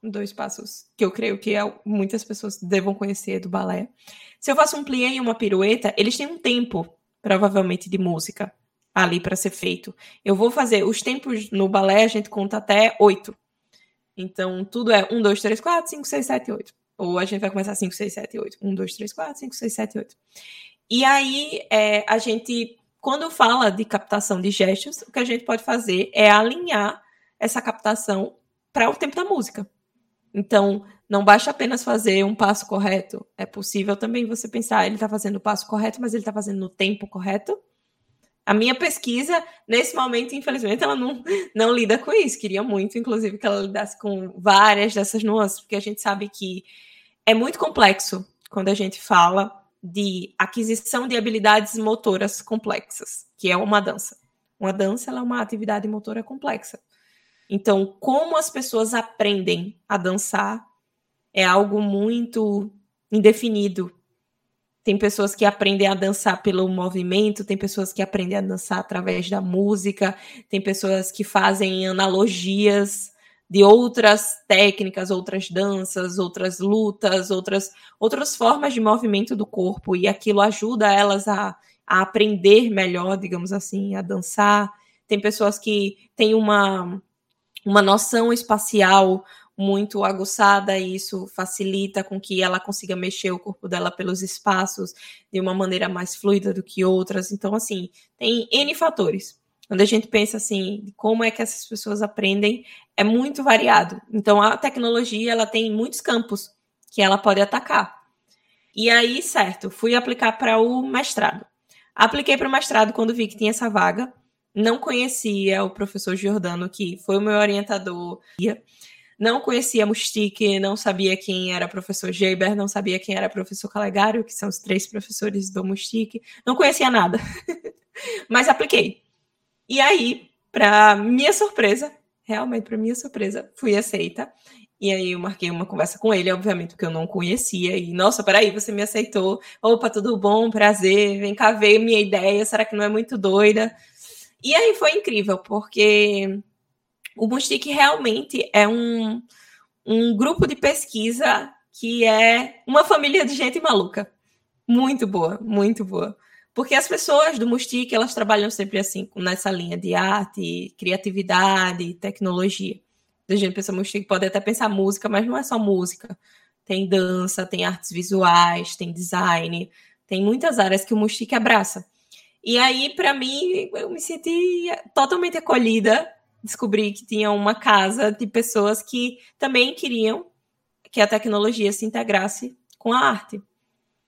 [0.00, 3.88] dois passos que eu creio que é muitas pessoas devam conhecer do balé.
[4.38, 6.88] Se eu faço um plié e uma pirueta, eles têm um tempo,
[7.20, 8.54] provavelmente, de música
[8.94, 9.92] ali para ser feito.
[10.24, 13.36] Eu vou fazer os tempos no balé, a gente conta até oito.
[14.18, 16.74] Então, tudo é um, dois, três, quatro, cinco, seis, sete, oito.
[16.98, 18.58] Ou a gente vai começar cinco, seis, sete, oito.
[18.60, 20.16] Um, dois, três, quatro, cinco, seis, sete, oito.
[20.90, 25.44] E aí, é, a gente quando fala de captação de gestos, o que a gente
[25.44, 27.00] pode fazer é alinhar
[27.38, 28.36] essa captação
[28.72, 29.68] para o tempo da música.
[30.34, 33.24] Então, não basta apenas fazer um passo correto.
[33.36, 36.58] É possível também você pensar, ele está fazendo o passo correto, mas ele está fazendo
[36.58, 37.58] no tempo correto.
[38.48, 41.22] A minha pesquisa, nesse momento, infelizmente, ela não,
[41.54, 42.40] não lida com isso.
[42.40, 46.64] Queria muito, inclusive, que ela lidasse com várias dessas nuances, porque a gente sabe que
[47.26, 53.56] é muito complexo quando a gente fala de aquisição de habilidades motoras complexas, que é
[53.58, 54.16] uma dança.
[54.58, 56.80] Uma dança é uma atividade motora complexa.
[57.50, 60.66] Então, como as pessoas aprendem a dançar
[61.34, 62.72] é algo muito
[63.12, 63.92] indefinido.
[64.88, 69.28] Tem pessoas que aprendem a dançar pelo movimento, tem pessoas que aprendem a dançar através
[69.28, 70.16] da música,
[70.48, 73.12] tem pessoas que fazem analogias
[73.50, 77.70] de outras técnicas, outras danças, outras lutas, outras,
[78.00, 81.54] outras formas de movimento do corpo, e aquilo ajuda elas a,
[81.86, 84.72] a aprender melhor, digamos assim, a dançar.
[85.06, 86.98] Tem pessoas que têm uma,
[87.62, 89.22] uma noção espacial
[89.58, 94.94] muito aguçada e isso facilita com que ela consiga mexer o corpo dela pelos espaços
[95.32, 97.32] de uma maneira mais fluida do que outras.
[97.32, 99.38] Então, assim, tem N fatores.
[99.66, 102.64] Quando a gente pensa assim, como é que essas pessoas aprendem,
[102.96, 104.00] é muito variado.
[104.10, 106.50] Então a tecnologia ela tem muitos campos
[106.90, 107.98] que ela pode atacar.
[108.74, 111.44] E aí, certo, fui aplicar para o mestrado.
[111.94, 114.10] Apliquei para o mestrado quando vi que tinha essa vaga.
[114.54, 118.20] Não conhecia o professor Giordano, que foi o meu orientador.
[119.18, 124.22] Não conhecia Mustique, não sabia quem era professor Geber, não sabia quem era professor Calegário,
[124.22, 126.22] que são os três professores do Mustique.
[126.46, 127.18] Não conhecia nada.
[128.28, 129.02] Mas apliquei.
[129.68, 134.32] E aí, para minha surpresa, realmente para minha surpresa, fui aceita.
[134.80, 137.76] E aí eu marquei uma conversa com ele, obviamente, porque eu não conhecia.
[137.76, 139.40] E, nossa, peraí, você me aceitou.
[139.60, 141.18] Opa, tudo bom, prazer.
[141.20, 142.44] Vem cá ver minha ideia.
[142.44, 143.74] Será que não é muito doida?
[144.42, 146.40] E aí foi incrível, porque
[147.18, 149.22] o Mustic realmente é um,
[149.84, 154.10] um grupo de pesquisa que é uma família de gente maluca.
[154.66, 156.16] Muito boa, muito boa.
[156.52, 162.80] Porque as pessoas do Mustic, elas trabalham sempre assim, nessa linha de arte, criatividade, tecnologia.
[163.28, 166.18] A gente pensa Mustic, pode até pensar música, mas não é só música.
[166.64, 169.70] Tem dança, tem artes visuais, tem design,
[170.06, 171.86] tem muitas áreas que o Mustic abraça.
[172.42, 176.08] E aí, para mim, eu me senti totalmente acolhida.
[176.42, 180.26] Descobri que tinha uma casa de pessoas que também queriam
[180.90, 183.42] que a tecnologia se integrasse com a arte.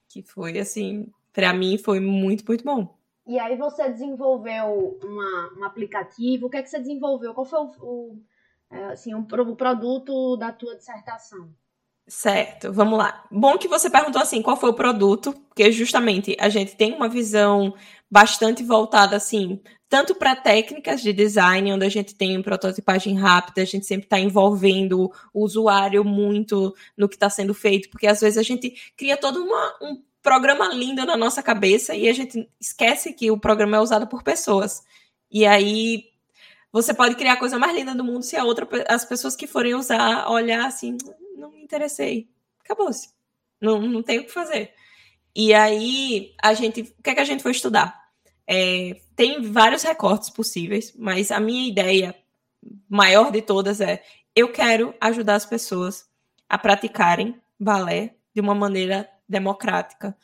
[0.09, 2.97] Que foi, assim, para mim foi muito, muito bom.
[3.27, 6.47] E aí você desenvolveu uma, um aplicativo.
[6.47, 7.35] O que é que você desenvolveu?
[7.35, 8.23] Qual foi o, o
[8.71, 11.51] é, assim, um, o produto da tua dissertação?
[12.07, 13.25] Certo, vamos lá.
[13.31, 17.09] Bom que você perguntou assim, qual foi o produto, porque justamente a gente tem uma
[17.09, 17.75] visão
[18.11, 23.65] bastante voltada assim, tanto para técnicas de design, onde a gente tem prototipagem rápida, a
[23.65, 28.39] gente sempre está envolvendo o usuário muito no que está sendo feito, porque às vezes
[28.39, 33.13] a gente cria todo uma, um programa lindo na nossa cabeça e a gente esquece
[33.13, 34.83] que o programa é usado por pessoas.
[35.31, 36.05] E aí
[36.73, 39.47] você pode criar a coisa mais linda do mundo se a outra, as pessoas que
[39.47, 40.97] forem usar olhar assim,
[41.37, 42.29] não me interessei.
[42.65, 43.11] Acabou-se.
[43.61, 44.73] Não, não tem o que fazer.
[45.35, 48.00] E aí, a gente, o que é que a gente foi estudar?
[48.53, 52.17] É, tem vários recortes possíveis, mas a minha ideia
[52.89, 54.03] maior de todas é:
[54.35, 56.09] eu quero ajudar as pessoas
[56.49, 60.17] a praticarem balé de uma maneira democrática,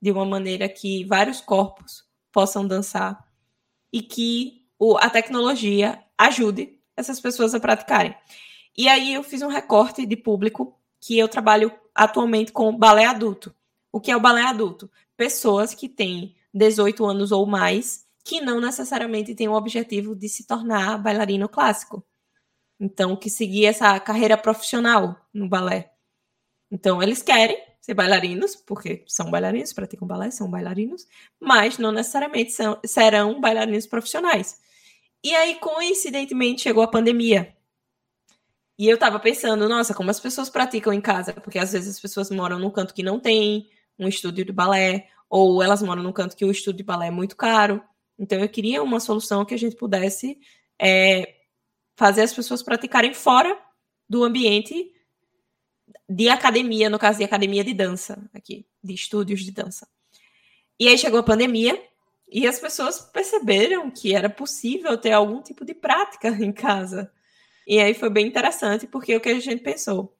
[0.00, 3.22] de uma maneira que vários corpos possam dançar
[3.92, 8.14] e que o, a tecnologia ajude essas pessoas a praticarem.
[8.74, 13.54] E aí eu fiz um recorte de público que eu trabalho atualmente com balé adulto.
[13.92, 14.90] O que é o balé adulto?
[15.18, 20.46] Pessoas que têm 18 anos ou mais, que não necessariamente têm o objetivo de se
[20.46, 22.06] tornar bailarino clássico.
[22.80, 25.92] Então, que seguir essa carreira profissional no balé.
[26.70, 31.06] Então, eles querem ser bailarinos, porque são bailarinos, praticam balé, são bailarinos,
[31.38, 34.58] mas não necessariamente são, serão bailarinos profissionais.
[35.22, 37.54] E aí, coincidentemente, chegou a pandemia.
[38.78, 42.00] E eu tava pensando, nossa, como as pessoas praticam em casa, porque às vezes as
[42.00, 46.12] pessoas moram num canto que não tem um estúdio de balé, ou elas moram num
[46.12, 47.82] canto que o estúdio de balé é muito caro.
[48.18, 50.38] Então eu queria uma solução que a gente pudesse
[50.78, 51.34] é,
[51.96, 53.58] fazer as pessoas praticarem fora
[54.08, 54.92] do ambiente
[56.08, 59.88] de academia, no caso de academia de dança, aqui, de estúdios de dança.
[60.78, 61.80] E aí chegou a pandemia
[62.28, 67.10] e as pessoas perceberam que era possível ter algum tipo de prática em casa.
[67.66, 70.16] E aí foi bem interessante, porque o que a gente pensou?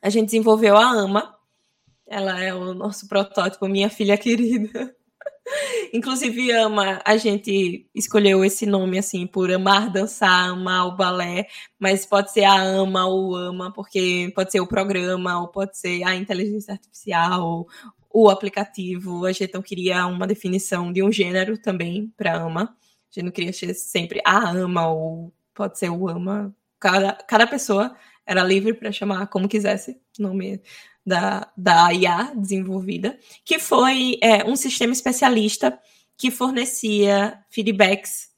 [0.00, 1.37] A gente desenvolveu a AMA,
[2.08, 4.94] ela é o nosso protótipo, minha filha querida.
[5.92, 11.46] Inclusive, ama, a gente escolheu esse nome assim por amar dançar, amar o balé,
[11.78, 16.02] mas pode ser a ama ou ama, porque pode ser o programa, ou pode ser
[16.04, 17.66] a inteligência artificial,
[18.10, 19.24] o aplicativo.
[19.24, 22.76] A gente não queria uma definição de um gênero também para ama.
[23.10, 27.46] A gente não queria ser sempre a ama, ou pode ser o ama, cada, cada
[27.46, 27.94] pessoa
[28.28, 30.60] era livre para chamar como quisesse o nome
[31.04, 35.80] da, da IA desenvolvida, que foi é, um sistema especialista
[36.14, 38.28] que fornecia feedbacks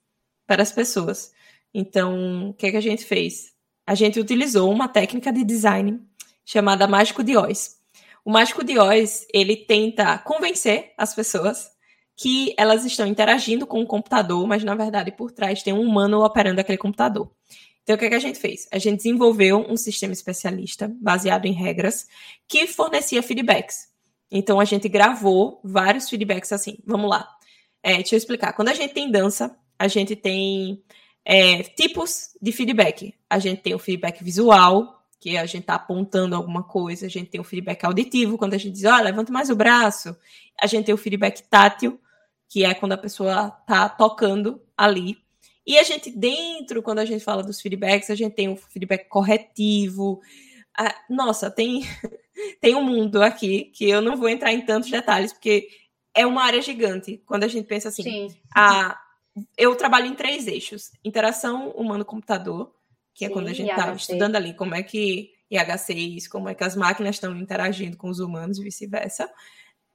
[0.47, 1.33] para as pessoas.
[1.75, 3.53] Então, o que, é que a gente fez?
[3.85, 6.01] A gente utilizou uma técnica de design
[6.45, 7.81] chamada Mágico de Oz.
[8.25, 11.69] O Mágico de Oz, ele tenta convencer as pessoas
[12.17, 16.23] que elas estão interagindo com o computador, mas na verdade por trás tem um humano
[16.23, 17.31] operando aquele computador.
[17.91, 18.69] Então, o que, é que a gente fez?
[18.71, 22.07] A gente desenvolveu um sistema especialista baseado em regras
[22.47, 23.89] que fornecia feedbacks.
[24.31, 26.79] Então, a gente gravou vários feedbacks assim.
[26.87, 27.29] Vamos lá.
[27.83, 28.53] É, deixa eu explicar.
[28.53, 30.85] Quando a gente tem dança, a gente tem
[31.25, 33.13] é, tipos de feedback.
[33.29, 37.07] A gente tem o feedback visual, que a gente está apontando alguma coisa.
[37.07, 39.57] A gente tem o feedback auditivo, quando a gente diz, ó, oh, levanta mais o
[39.57, 40.17] braço.
[40.63, 42.01] A gente tem o feedback tátil,
[42.49, 45.20] que é quando a pessoa está tocando ali.
[45.67, 49.09] E a gente, dentro, quando a gente fala dos feedbacks, a gente tem o feedback
[49.09, 50.21] corretivo.
[50.77, 51.83] Ah, nossa, tem,
[52.61, 55.69] tem um mundo aqui que eu não vou entrar em tantos detalhes, porque
[56.15, 57.23] é uma área gigante.
[57.27, 58.37] Quando a gente pensa assim, Sim.
[58.55, 58.99] a,
[59.57, 62.75] eu trabalho em três eixos: interação humano-computador,
[63.15, 66.49] que é Sim, é quando a gente está estudando ali como é que IHCs, como
[66.49, 69.31] é que as máquinas estão interagindo com os humanos e vice-versa.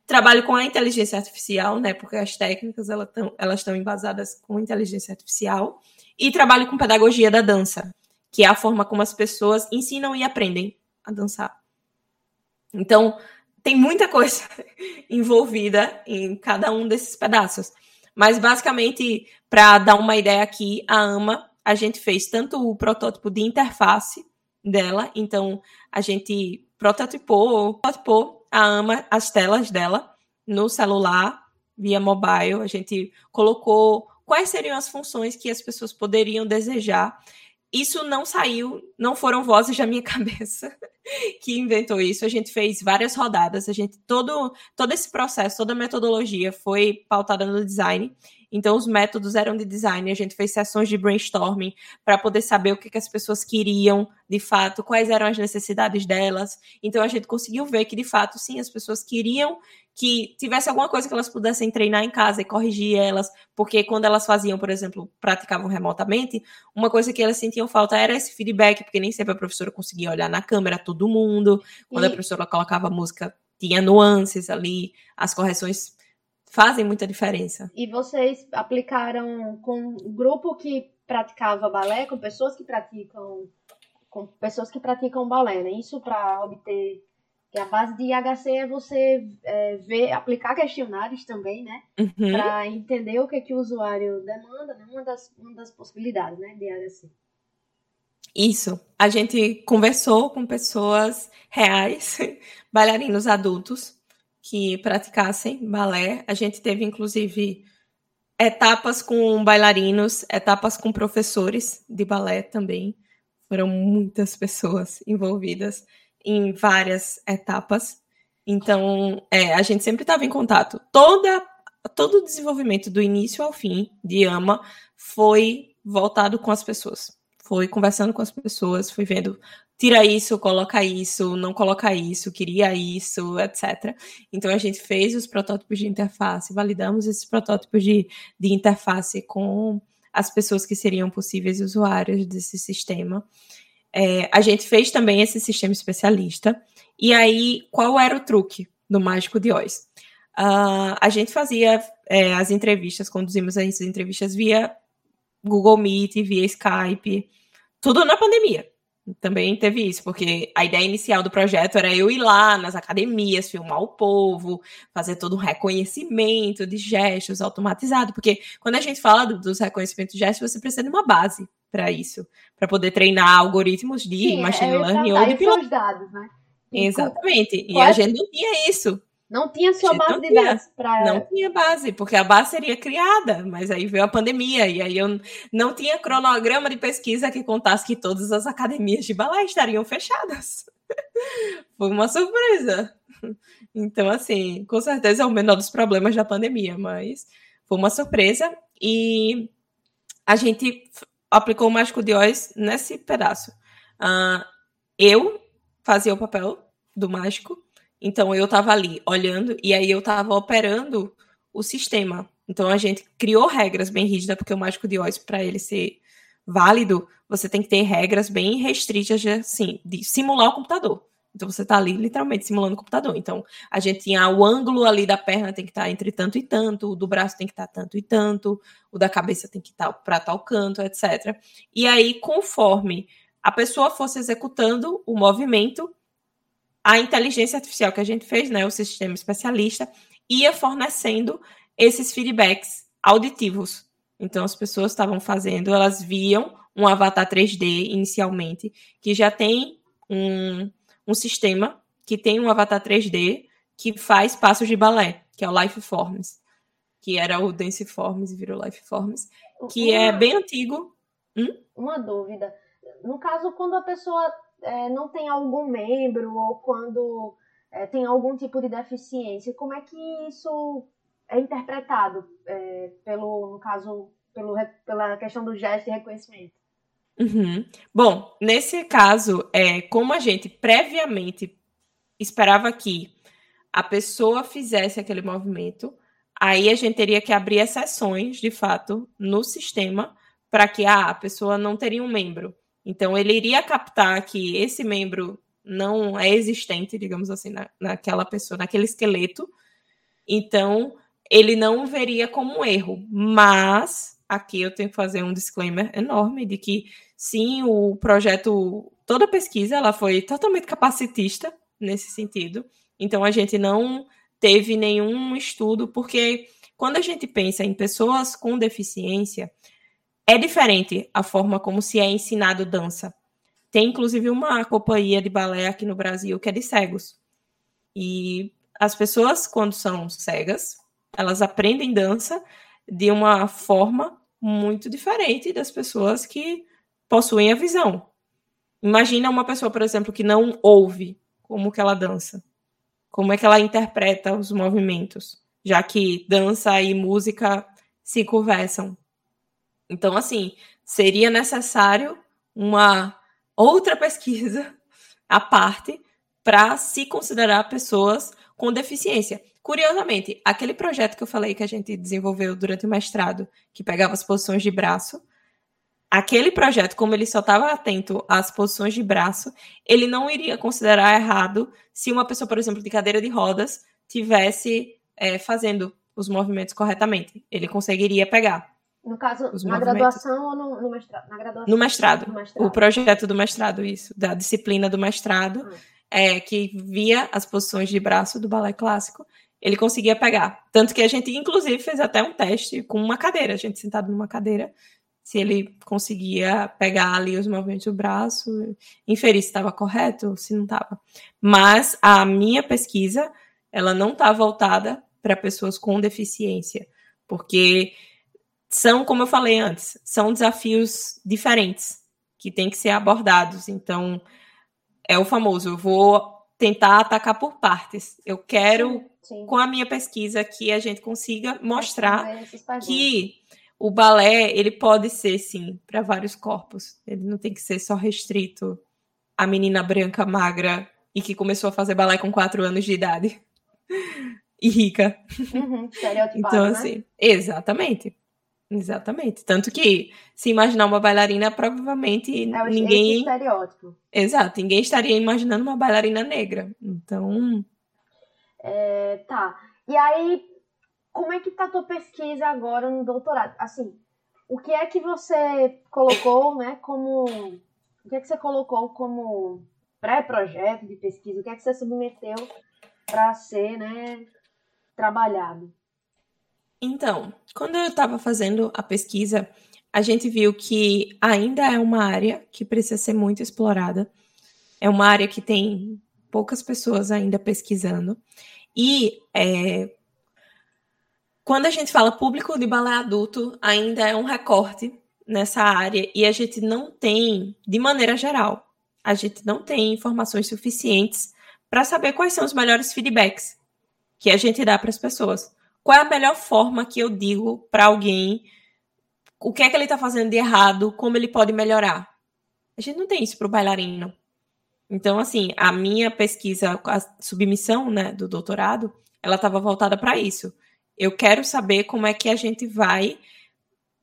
[0.08, 1.94] Trabalho com a inteligência artificial, né?
[1.94, 5.82] Porque as técnicas elas estão elas embasadas com inteligência artificial.
[6.18, 7.94] E trabalho com pedagogia da dança,
[8.32, 11.58] que é a forma como as pessoas ensinam e aprendem a dançar.
[12.74, 13.18] Então,
[13.64, 14.44] tem muita coisa
[15.10, 17.72] envolvida em cada um desses pedaços.
[18.14, 23.30] Mas basicamente, para dar uma ideia aqui, a AMA, a gente fez tanto o protótipo
[23.30, 24.24] de interface
[24.64, 30.16] dela, então a gente prototipou, prototipou a AMA, as telas dela
[30.48, 31.44] no celular,
[31.78, 37.20] via mobile, a gente colocou quais seriam as funções que as pessoas poderiam desejar.
[37.74, 40.74] Isso não saiu, não foram vozes da minha cabeça
[41.42, 42.24] que inventou isso.
[42.24, 47.04] A gente fez várias rodadas, a gente todo todo esse processo, toda a metodologia foi
[47.10, 48.16] pautada no design.
[48.56, 51.74] Então os métodos eram de design, a gente fez sessões de brainstorming
[52.06, 56.06] para poder saber o que, que as pessoas queriam, de fato, quais eram as necessidades
[56.06, 56.58] delas.
[56.82, 59.58] Então a gente conseguiu ver que de fato sim, as pessoas queriam
[59.94, 64.06] que tivesse alguma coisa que elas pudessem treinar em casa e corrigir elas, porque quando
[64.06, 66.42] elas faziam, por exemplo, praticavam remotamente,
[66.74, 70.12] uma coisa que elas sentiam falta era esse feedback, porque nem sempre a professora conseguia
[70.12, 72.08] olhar na câmera todo mundo, quando e...
[72.08, 75.94] a professora colocava música, tinha nuances ali, as correções
[76.56, 77.70] fazem muita diferença.
[77.76, 83.50] E vocês aplicaram com um grupo que praticava balé, com pessoas que praticam
[84.10, 85.72] com pessoas que praticam balé, né?
[85.72, 87.04] Isso para obter
[87.52, 91.84] que a base de IHC é você é, ver, aplicar questionários também, né?
[92.00, 92.32] Uhum.
[92.32, 94.88] Para entender o que, é que o usuário demanda, né?
[94.90, 97.12] Uma das, uma das possibilidades, né, de IHC.
[98.34, 98.80] Isso.
[98.98, 102.18] A gente conversou com pessoas reais,
[102.72, 104.00] bailarinos adultos,
[104.48, 106.24] que praticassem balé.
[106.28, 107.66] A gente teve, inclusive,
[108.40, 112.96] etapas com bailarinos, etapas com professores de balé também.
[113.50, 115.84] Foram muitas pessoas envolvidas
[116.24, 118.00] em várias etapas.
[118.46, 120.80] Então, é, a gente sempre estava em contato.
[120.92, 121.44] Toda,
[121.96, 124.62] todo o desenvolvimento, do início ao fim, de AMA,
[124.96, 127.18] foi voltado com as pessoas.
[127.44, 129.40] Foi conversando com as pessoas, foi vendo,
[129.78, 133.96] tira isso, coloca isso, não coloca isso, queria isso, etc.
[134.32, 138.08] Então, a gente fez os protótipos de interface, validamos esses protótipos de,
[138.40, 139.82] de interface com
[140.14, 143.24] as pessoas que seriam possíveis usuários desse sistema.
[143.94, 146.60] É, a gente fez também esse sistema especialista.
[146.98, 149.88] E aí, qual era o truque do Mágico de Oz?
[150.38, 154.76] Uh, a gente fazia é, as entrevistas, conduzimos as entrevistas via
[155.44, 157.30] Google Meet, via Skype,
[157.80, 158.68] tudo na pandemia.
[159.22, 163.52] Também teve isso, porque a ideia inicial do projeto era eu ir lá nas academias,
[163.52, 169.26] filmar o povo, fazer todo um reconhecimento de gestos automatizado, porque quando a gente fala
[169.26, 172.26] do, dos reconhecimentos de gestos, você precisa de uma base para isso,
[172.58, 175.70] para poder treinar algoritmos de Sim, machine é, learning ou de piloto.
[175.70, 176.28] dados, né?
[176.72, 177.64] Exatamente.
[177.70, 179.00] E a gente não tinha isso.
[179.36, 181.04] Não tinha sua base de dados para.
[181.04, 184.98] Não tinha base, porque a base seria criada, mas aí veio a pandemia, e aí
[184.98, 185.20] eu
[185.52, 190.66] não tinha cronograma de pesquisa que contasse que todas as academias de balé estariam fechadas.
[191.78, 192.96] Foi uma surpresa.
[193.76, 197.28] Então, assim, com certeza é o menor dos problemas da pandemia, mas
[197.66, 198.58] foi uma surpresa.
[198.82, 199.50] E
[200.26, 200.90] a gente
[201.30, 203.52] aplicou o Mágico de Oz nesse pedaço.
[204.00, 204.46] Uh,
[204.98, 205.42] eu
[205.84, 206.58] fazia o papel
[206.96, 207.65] do mágico,
[208.06, 211.12] então eu estava ali olhando e aí eu estava operando
[211.52, 212.30] o sistema.
[212.48, 215.98] Então a gente criou regras bem rígidas, porque o Mágico de Oz, para ele ser
[216.46, 221.04] válido, você tem que ter regras bem restritas de, assim, de simular o computador.
[221.34, 223.18] Então você está ali literalmente simulando o computador.
[223.18, 226.38] Então a gente tinha o ângulo ali da perna tem que estar tá entre tanto
[226.38, 229.48] e tanto, o do braço tem que estar tá tanto e tanto, o da cabeça
[229.48, 231.36] tem que estar tá para tal canto, etc.
[231.74, 233.08] E aí, conforme
[233.42, 235.92] a pessoa fosse executando o movimento,
[236.86, 239.92] a inteligência artificial que a gente fez, né, o sistema especialista,
[240.30, 241.42] ia fornecendo
[241.78, 243.86] esses feedbacks auditivos.
[244.20, 248.72] Então as pessoas estavam fazendo, elas viam um avatar 3D inicialmente,
[249.02, 250.72] que já tem um
[251.08, 255.62] um sistema que tem um avatar 3D que faz passos de balé, que é o
[255.62, 256.42] Life Forms,
[257.02, 259.30] que era o Dance Forms e virou Life Forms,
[259.72, 260.96] que é uma, é bem antigo.
[261.36, 261.58] Hum?
[261.76, 262.54] Uma dúvida.
[263.04, 264.32] No caso, quando a pessoa
[264.66, 267.36] é, não tem algum membro ou quando
[267.72, 269.98] é, tem algum tipo de deficiência, como é que
[270.28, 270.88] isso
[271.30, 274.56] é interpretado é, pelo, no caso, pelo,
[274.86, 276.54] pela questão do gesto e reconhecimento?
[277.20, 277.66] Uhum.
[277.94, 281.58] Bom, nesse caso, é, como a gente previamente
[282.20, 283.14] esperava que
[283.72, 285.94] a pessoa fizesse aquele movimento,
[286.40, 290.16] aí a gente teria que abrir exceções, de fato, no sistema
[290.50, 292.56] para que ah, a pessoa não teria um membro.
[292.86, 298.58] Então, ele iria captar que esse membro não é existente, digamos assim, na, naquela pessoa,
[298.58, 299.50] naquele esqueleto.
[300.28, 300.96] Então,
[301.30, 303.04] ele não veria como um erro.
[303.10, 306.86] Mas, aqui eu tenho que fazer um disclaimer enorme de que
[307.18, 312.66] sim, o projeto, toda a pesquisa, ela foi totalmente capacitista nesse sentido.
[313.00, 314.06] Então a gente não
[314.40, 319.50] teve nenhum estudo, porque quando a gente pensa em pessoas com deficiência,
[320.28, 323.14] é diferente a forma como se é ensinado dança.
[323.72, 327.20] Tem inclusive uma companhia de balé aqui no Brasil que é de cegos.
[327.96, 330.78] E as pessoas, quando são cegas,
[331.16, 332.44] elas aprendem dança
[332.90, 336.66] de uma forma muito diferente das pessoas que
[337.08, 338.10] possuem a visão.
[338.82, 342.44] Imagina uma pessoa, por exemplo, que não ouve como que ela dança.
[343.10, 347.66] Como é que ela interpreta os movimentos, já que dança e música
[348.04, 348.98] se conversam.
[349.90, 352.18] Então, assim, seria necessário
[352.56, 353.18] uma
[353.56, 354.74] outra pesquisa
[355.30, 356.02] à parte
[356.44, 359.42] para se considerar pessoas com deficiência.
[359.62, 364.14] Curiosamente, aquele projeto que eu falei que a gente desenvolveu durante o mestrado, que pegava
[364.14, 365.20] as posições de braço,
[366.10, 369.52] aquele projeto, como ele só estava atento às posições de braço,
[369.84, 374.96] ele não iria considerar errado se uma pessoa, por exemplo, de cadeira de rodas, tivesse
[375.18, 377.44] é, fazendo os movimentos corretamente.
[377.50, 378.75] Ele conseguiria pegar.
[379.06, 381.30] No caso, na graduação ou no, no mestrado?
[381.30, 382.28] Na graduação, no mestrado.
[382.28, 382.66] no mestrado.
[382.66, 385.76] O projeto do mestrado, isso, da disciplina do mestrado, ah.
[386.10, 389.26] é, que via as posições de braço do balé clássico,
[389.62, 390.64] ele conseguia pegar.
[390.72, 394.12] Tanto que a gente, inclusive, fez até um teste com uma cadeira, a gente sentado
[394.12, 394.74] numa cadeira,
[395.24, 398.76] se ele conseguia pegar ali os movimentos do braço,
[399.08, 401.00] inferir se estava correto ou se não estava.
[401.42, 403.32] Mas a minha pesquisa,
[403.72, 406.88] ela não está voltada para pessoas com deficiência,
[407.28, 407.94] porque
[408.76, 412.04] são, como eu falei antes, são desafios diferentes
[412.38, 413.70] que têm que ser abordados.
[413.70, 414.22] Então,
[415.08, 416.22] é o famoso, eu vou
[416.58, 418.20] tentar atacar por partes.
[418.26, 422.28] Eu quero, sim, com a minha pesquisa, que a gente consiga mostrar
[422.86, 423.36] que
[423.80, 426.98] o balé, ele pode ser, sim, para vários corpos.
[427.08, 428.78] Ele não tem que ser só restrito
[429.38, 433.42] à menina branca, magra, e que começou a fazer balé com quatro anos de idade.
[434.62, 435.18] e rica.
[435.54, 435.90] Uhum,
[436.36, 436.72] então, né?
[436.72, 438.16] assim, exatamente.
[438.70, 439.46] Exatamente.
[439.46, 443.20] Tanto que, se imaginar uma bailarina, provavelmente é ninguém.
[443.20, 443.96] estereótipo.
[444.12, 446.72] Exato, ninguém estaria imaginando uma bailarina negra.
[446.82, 447.64] Então.
[448.64, 449.56] É, tá.
[449.88, 450.44] E aí,
[451.14, 453.56] como é que tá a tua pesquisa agora no doutorado?
[453.60, 453.96] Assim,
[454.50, 457.26] o que é que você colocou, né, como.
[457.26, 459.64] O que é que você colocou como
[460.00, 461.40] pré-projeto de pesquisa?
[461.40, 462.36] O que é que você submeteu
[463.06, 464.26] para ser, né,
[464.96, 465.72] trabalhado?
[466.82, 469.50] Então, quando eu estava fazendo a pesquisa,
[469.92, 474.12] a gente viu que ainda é uma área que precisa ser muito explorada.
[474.80, 478.18] É uma área que tem poucas pessoas ainda pesquisando.
[478.76, 479.96] E é,
[481.46, 486.26] quando a gente fala público de balé adulto, ainda é um recorte nessa área e
[486.26, 488.68] a gente não tem, de maneira geral,
[489.04, 491.34] a gente não tem informações suficientes
[491.70, 493.58] para saber quais são os melhores feedbacks
[494.20, 495.56] que a gente dá para as pessoas
[495.86, 498.44] qual é a melhor forma que eu digo para alguém
[499.40, 502.10] o que é que ele está fazendo de errado, como ele pode melhorar.
[502.76, 504.12] A gente não tem isso para o bailarino.
[504.90, 510.52] Então, assim, a minha pesquisa, a submissão né, do doutorado, ela estava voltada para isso.
[510.98, 513.20] Eu quero saber como é que a gente vai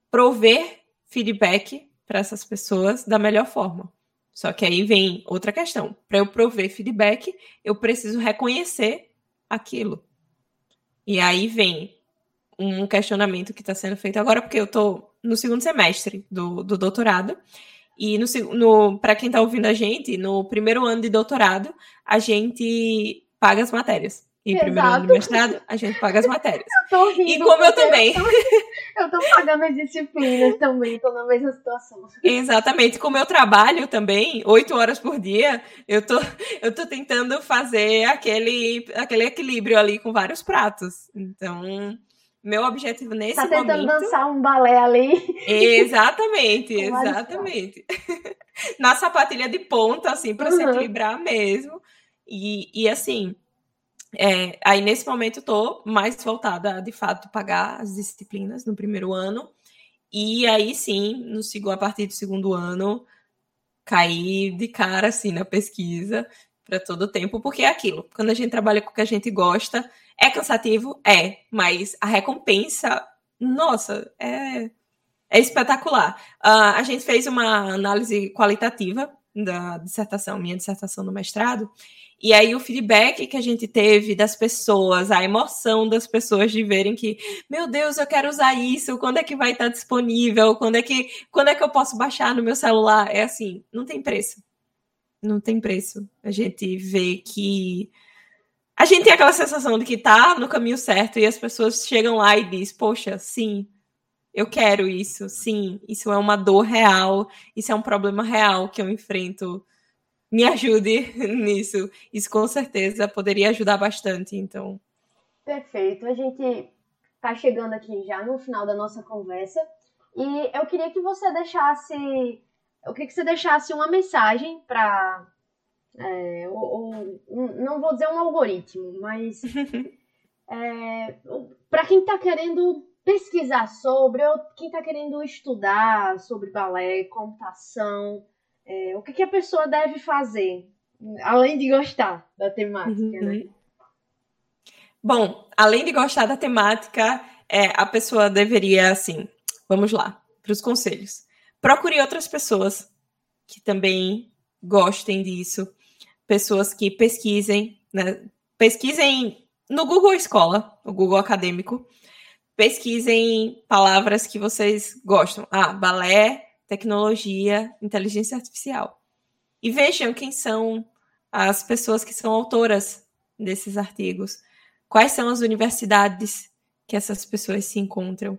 [0.09, 3.93] prover feedback para essas pessoas da melhor forma.
[4.33, 5.97] Só que aí vem outra questão.
[6.09, 9.11] Para eu prover feedback, eu preciso reconhecer
[9.51, 10.05] aquilo.
[11.07, 11.97] E aí vem
[12.59, 16.79] um questionamento que está sendo feito agora, porque eu estou no segundo semestre do, do
[16.79, 17.37] doutorado.
[17.99, 21.75] E no, no para quem está ouvindo a gente, no primeiro ano de doutorado,
[22.05, 24.27] a gente paga as matérias.
[24.45, 24.65] E Exato.
[24.65, 26.67] primeiro ano de mestrado, a gente paga as matérias.
[26.91, 28.13] Eu tô rindo, e como eu também.
[28.99, 32.07] Eu tô, pagando as disciplinas também, tô na mesma situação.
[32.23, 32.99] Exatamente.
[32.99, 36.21] Como eu trabalho também, oito horas por dia, eu tô,
[36.61, 41.09] eu tô tentando fazer aquele, aquele equilíbrio ali com vários pratos.
[41.15, 41.97] Então,
[42.43, 43.51] meu objetivo nesse momento...
[43.51, 45.37] Tá tentando dançar um balé ali.
[45.47, 47.87] Exatamente, exatamente.
[48.79, 50.57] Na sapatilha de ponta, assim, para uhum.
[50.57, 51.81] se equilibrar mesmo.
[52.27, 53.35] E, e assim,
[54.19, 59.13] é, aí, nesse momento, estou mais voltada a, de fato, pagar as disciplinas no primeiro
[59.13, 59.51] ano.
[60.13, 61.41] E aí, sim, no,
[61.71, 63.07] a partir do segundo ano,
[63.85, 66.29] cair de cara, assim, na pesquisa
[66.65, 68.09] para todo o tempo, porque é aquilo.
[68.15, 69.91] Quando a gente trabalha com o que a gente gosta,
[70.21, 71.01] é cansativo?
[71.07, 73.07] É, mas a recompensa,
[73.41, 74.71] nossa, é,
[75.31, 76.17] é espetacular.
[76.45, 81.71] Uh, a gente fez uma análise qualitativa da dissertação, minha dissertação do mestrado,
[82.23, 86.63] e aí o feedback que a gente teve das pessoas, a emoção das pessoas de
[86.63, 87.19] verem que,
[87.51, 90.55] meu Deus, eu quero usar isso, quando é que vai estar disponível?
[90.57, 93.09] Quando é que, quando é que eu posso baixar no meu celular?
[93.13, 94.43] É assim, não tem preço.
[95.23, 96.09] Não tem preço.
[96.23, 97.91] A gente vê que
[98.77, 102.17] a gente tem aquela sensação de que tá no caminho certo e as pessoas chegam
[102.17, 103.69] lá e diz, poxa, sim,
[104.35, 108.81] eu quero isso, sim, isso é uma dor real, isso é um problema real que
[108.81, 109.65] eu enfrento.
[110.33, 111.91] Me ajude nisso.
[112.11, 114.81] Isso com certeza poderia ajudar bastante, então.
[115.45, 116.07] Perfeito.
[116.07, 116.73] A gente
[117.21, 119.61] tá chegando aqui já no final da nossa conversa
[120.17, 122.43] e eu queria que você deixasse,
[122.87, 125.27] eu queria que você deixasse uma mensagem para
[125.99, 129.43] é, não vou dizer um algoritmo, mas
[130.49, 131.19] é,
[131.71, 138.25] para quem está querendo pesquisar sobre, ou quem está querendo estudar sobre balé, computação,
[138.67, 140.69] é, o que, que, a pessoa deve fazer,
[141.23, 143.19] além de gostar da temática, né?
[143.19, 143.27] uhum.
[143.27, 143.45] né?
[145.03, 149.29] Bom, além de gostar da temática, é, a pessoa deveria, assim,
[149.69, 151.27] vamos lá, para os conselhos.
[151.61, 152.91] Procure outras pessoas
[153.47, 154.33] que também
[154.63, 155.67] gostem disso,
[156.27, 158.25] pessoas que pesquisem, né?
[158.57, 161.87] Pesquisem no Google Escola, o Google Acadêmico,
[162.57, 165.47] pesquisem palavras que vocês gostam.
[165.51, 168.99] Ah, balé, tecnologia, inteligência artificial.
[169.63, 170.83] E vejam quem são
[171.31, 173.07] as pessoas que são autoras
[173.39, 174.39] desses artigos.
[174.89, 176.51] Quais são as universidades
[176.87, 178.39] que essas pessoas se encontram.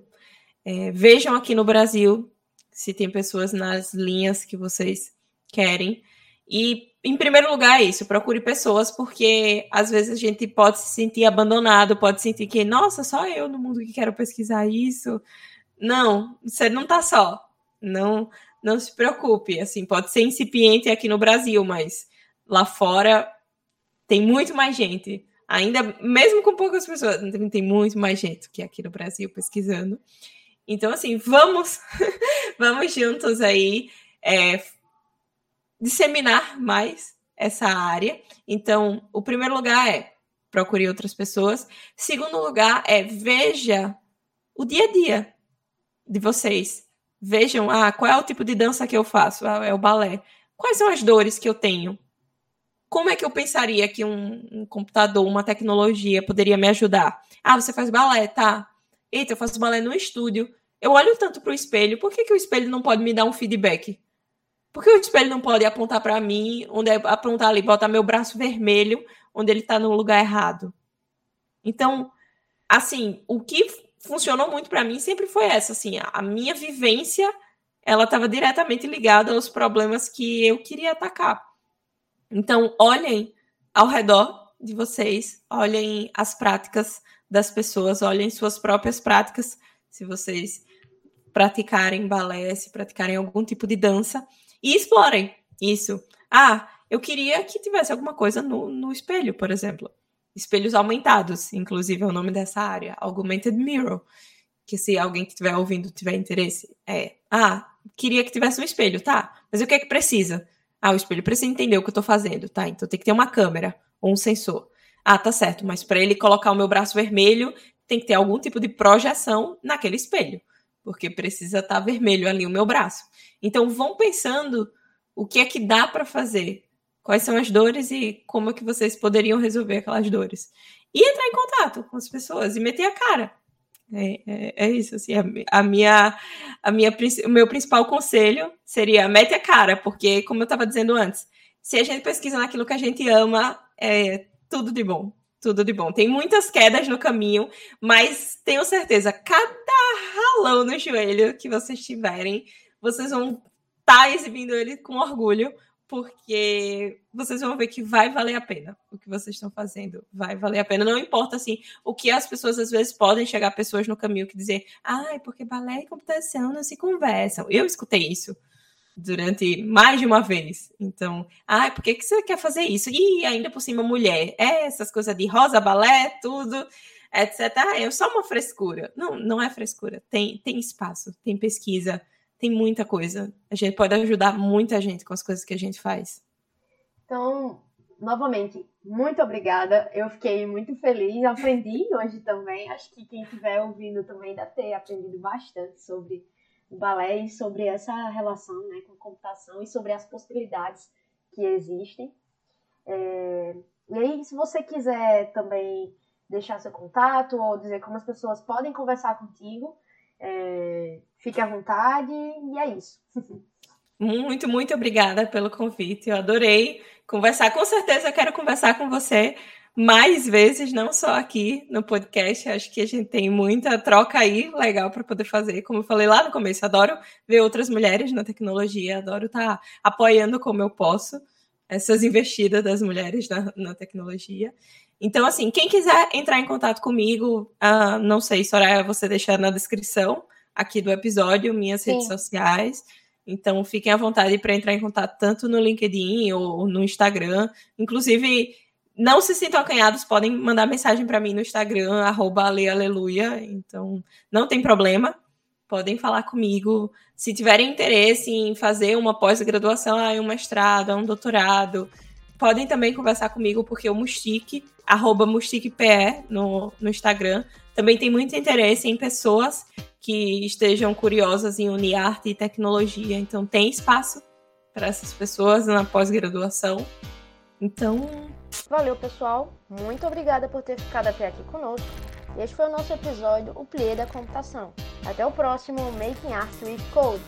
[0.65, 2.31] É, vejam aqui no Brasil
[2.71, 5.13] se tem pessoas nas linhas que vocês
[5.47, 6.01] querem.
[6.49, 10.95] E, em primeiro lugar, é isso, procure pessoas, porque às vezes a gente pode se
[10.95, 15.21] sentir abandonado, pode sentir que, nossa, só eu no mundo que quero pesquisar isso.
[15.79, 17.39] Não, você não tá só.
[17.83, 18.29] Não,
[18.63, 19.59] não se preocupe.
[19.59, 22.07] Assim, pode ser incipiente aqui no Brasil, mas
[22.47, 23.29] lá fora
[24.07, 25.25] tem muito mais gente.
[25.47, 27.17] Ainda, mesmo com poucas pessoas,
[27.51, 29.99] tem muito mais gente que aqui no Brasil pesquisando.
[30.67, 31.79] Então, assim, vamos,
[32.57, 33.89] vamos juntos aí
[34.23, 34.63] é,
[35.79, 38.21] disseminar mais essa área.
[38.47, 40.13] Então, o primeiro lugar é
[40.49, 41.67] procure outras pessoas.
[41.97, 43.95] Segundo lugar é veja
[44.55, 45.33] o dia a dia
[46.07, 46.87] de vocês.
[47.25, 49.47] Vejam, ah, qual é o tipo de dança que eu faço?
[49.47, 50.21] Ah, é o balé.
[50.57, 51.97] Quais são as dores que eu tenho?
[52.89, 57.21] Como é que eu pensaria que um, um computador, uma tecnologia poderia me ajudar?
[57.41, 58.69] Ah, você faz balé, tá?
[59.09, 60.53] Eita, eu faço balé no estúdio.
[60.81, 63.23] Eu olho tanto para o espelho, por que, que o espelho não pode me dar
[63.23, 63.97] um feedback?
[64.73, 68.03] Por que o espelho não pode apontar para mim, onde é apontar ali, botar meu
[68.03, 69.01] braço vermelho,
[69.33, 70.73] onde ele está no lugar errado?
[71.63, 72.11] Então,
[72.67, 73.65] assim, o que
[74.05, 77.31] funcionou muito para mim sempre foi essa, assim, a minha vivência,
[77.81, 81.41] ela estava diretamente ligada aos problemas que eu queria atacar.
[82.29, 83.33] Então, olhem
[83.73, 89.57] ao redor de vocês, olhem as práticas das pessoas, olhem suas próprias práticas,
[89.89, 90.63] se vocês
[91.33, 94.25] praticarem balé, se praticarem algum tipo de dança,
[94.61, 96.01] e explorem isso.
[96.29, 99.89] Ah, eu queria que tivesse alguma coisa no, no espelho, por exemplo.
[100.35, 104.01] Espelhos aumentados, inclusive é o nome dessa área, Augmented Mirror.
[104.65, 107.15] Que se alguém que estiver ouvindo tiver interesse, é.
[107.29, 109.33] Ah, queria que tivesse um espelho, tá?
[109.51, 110.47] Mas o que é que precisa?
[110.81, 112.67] Ah, o espelho precisa entender o que eu tô fazendo, tá?
[112.67, 114.69] Então tem que ter uma câmera ou um sensor.
[115.03, 117.53] Ah, tá certo, mas para ele colocar o meu braço vermelho,
[117.87, 120.41] tem que ter algum tipo de projeção naquele espelho
[120.83, 123.03] porque precisa estar tá vermelho ali o meu braço.
[123.41, 124.69] Então vão pensando
[125.15, 126.63] o que é que dá para fazer,
[127.03, 130.49] quais são as dores e como é que vocês poderiam resolver aquelas dores.
[130.93, 133.33] E entrar em contato com as pessoas e meter a cara.
[133.93, 136.17] É, é, é isso, assim, a, a, minha,
[136.63, 136.95] a minha,
[137.25, 141.27] o meu principal conselho seria mete a cara, porque, como eu estava dizendo antes,
[141.61, 145.11] se a gente pesquisa naquilo que a gente ama, é tudo de bom
[145.43, 145.91] tudo de bom.
[145.91, 147.49] Tem muitas quedas no caminho,
[147.81, 149.73] mas tenho certeza, cada
[150.15, 152.45] ralão no joelho que vocês tiverem,
[152.81, 153.41] vocês vão
[153.81, 155.53] estar tá exibindo ele com orgulho,
[155.87, 160.05] porque vocês vão ver que vai valer a pena o que vocês estão fazendo.
[160.11, 160.85] Vai valer a pena.
[160.85, 164.37] Não importa assim o que as pessoas às vezes podem chegar pessoas no caminho que
[164.37, 167.45] dizer, ai, ah, porque balé e computação não se conversam.
[167.49, 168.35] Eu escutei isso
[168.95, 170.71] durante mais de uma vez.
[170.79, 172.89] Então, ah, por que, que você quer fazer isso?
[172.89, 174.35] E ainda por cima, mulher.
[174.37, 176.67] É essas coisas de rosa, balé, tudo,
[177.13, 177.51] etc.
[177.57, 178.91] Ah, é só uma frescura.
[178.95, 180.01] Não, não é frescura.
[180.09, 182.01] Tem, tem espaço, tem pesquisa,
[182.43, 183.33] tem muita coisa.
[183.49, 186.21] A gente pode ajudar muita gente com as coisas que a gente faz.
[187.05, 187.61] Então,
[187.97, 189.89] novamente, muito obrigada.
[189.93, 192.69] Eu fiquei muito feliz, aprendi hoje também.
[192.69, 196.27] Acho que quem estiver ouvindo também deve ter aprendido bastante sobre
[196.69, 200.91] balé e sobre essa relação né, com a computação e sobre as possibilidades
[201.31, 202.13] que existem.
[202.85, 203.55] É,
[203.87, 205.95] e aí, se você quiser também
[206.29, 209.77] deixar seu contato ou dizer como as pessoas podem conversar contigo,
[210.19, 212.99] é, fique à vontade e é isso.
[213.97, 216.09] Muito, muito obrigada pelo convite.
[216.09, 217.51] Eu adorei conversar.
[217.51, 219.37] Com certeza eu quero conversar com você
[219.75, 222.49] mais vezes, não só aqui no podcast.
[222.49, 225.61] Acho que a gente tem muita troca aí legal para poder fazer.
[225.61, 229.61] Como eu falei lá no começo, adoro ver outras mulheres na tecnologia, adoro estar tá
[229.81, 231.21] apoiando como eu posso
[231.69, 234.53] essas investidas das mulheres na, na tecnologia.
[234.99, 239.49] Então, assim, quem quiser entrar em contato comigo, uh, não sei, Soraya, você deixar na
[239.49, 240.23] descrição
[240.55, 241.91] aqui do episódio minhas Sim.
[241.91, 242.83] redes sociais.
[243.25, 247.49] Então, fiquem à vontade para entrar em contato tanto no LinkedIn ou no Instagram.
[247.79, 248.53] Inclusive,
[248.97, 253.43] não se sintam acanhados, podem mandar mensagem para mim no Instagram, arroba aleluia.
[253.43, 255.15] Então, não tem problema.
[255.67, 256.91] Podem falar comigo.
[257.15, 261.89] Se tiverem interesse em fazer uma pós-graduação, um mestrado, um doutorado,
[262.37, 268.35] podem também conversar comigo, porque o Mustique, arroba MustiquePE no, no Instagram, também tem muito
[268.35, 269.65] interesse em pessoas
[270.03, 273.17] que estejam curiosas em unir arte e tecnologia.
[273.17, 274.21] Então, tem espaço
[274.73, 276.85] para essas pessoas na pós-graduação.
[277.61, 278.29] Então.
[278.69, 279.53] Valeu, pessoal.
[279.69, 281.87] Muito obrigada por ter ficado até aqui conosco.
[282.37, 284.73] Este foi o nosso episódio, o Plié da Computação.
[285.05, 287.21] Até o próximo Making Art with Code.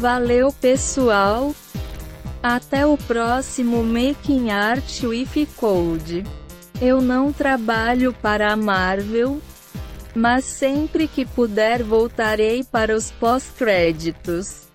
[0.00, 1.54] Valeu pessoal!
[2.42, 6.24] Até o próximo Making Art with Code.
[6.80, 9.42] Eu não trabalho para a Marvel,
[10.14, 14.69] mas sempre que puder voltarei para os pós-créditos.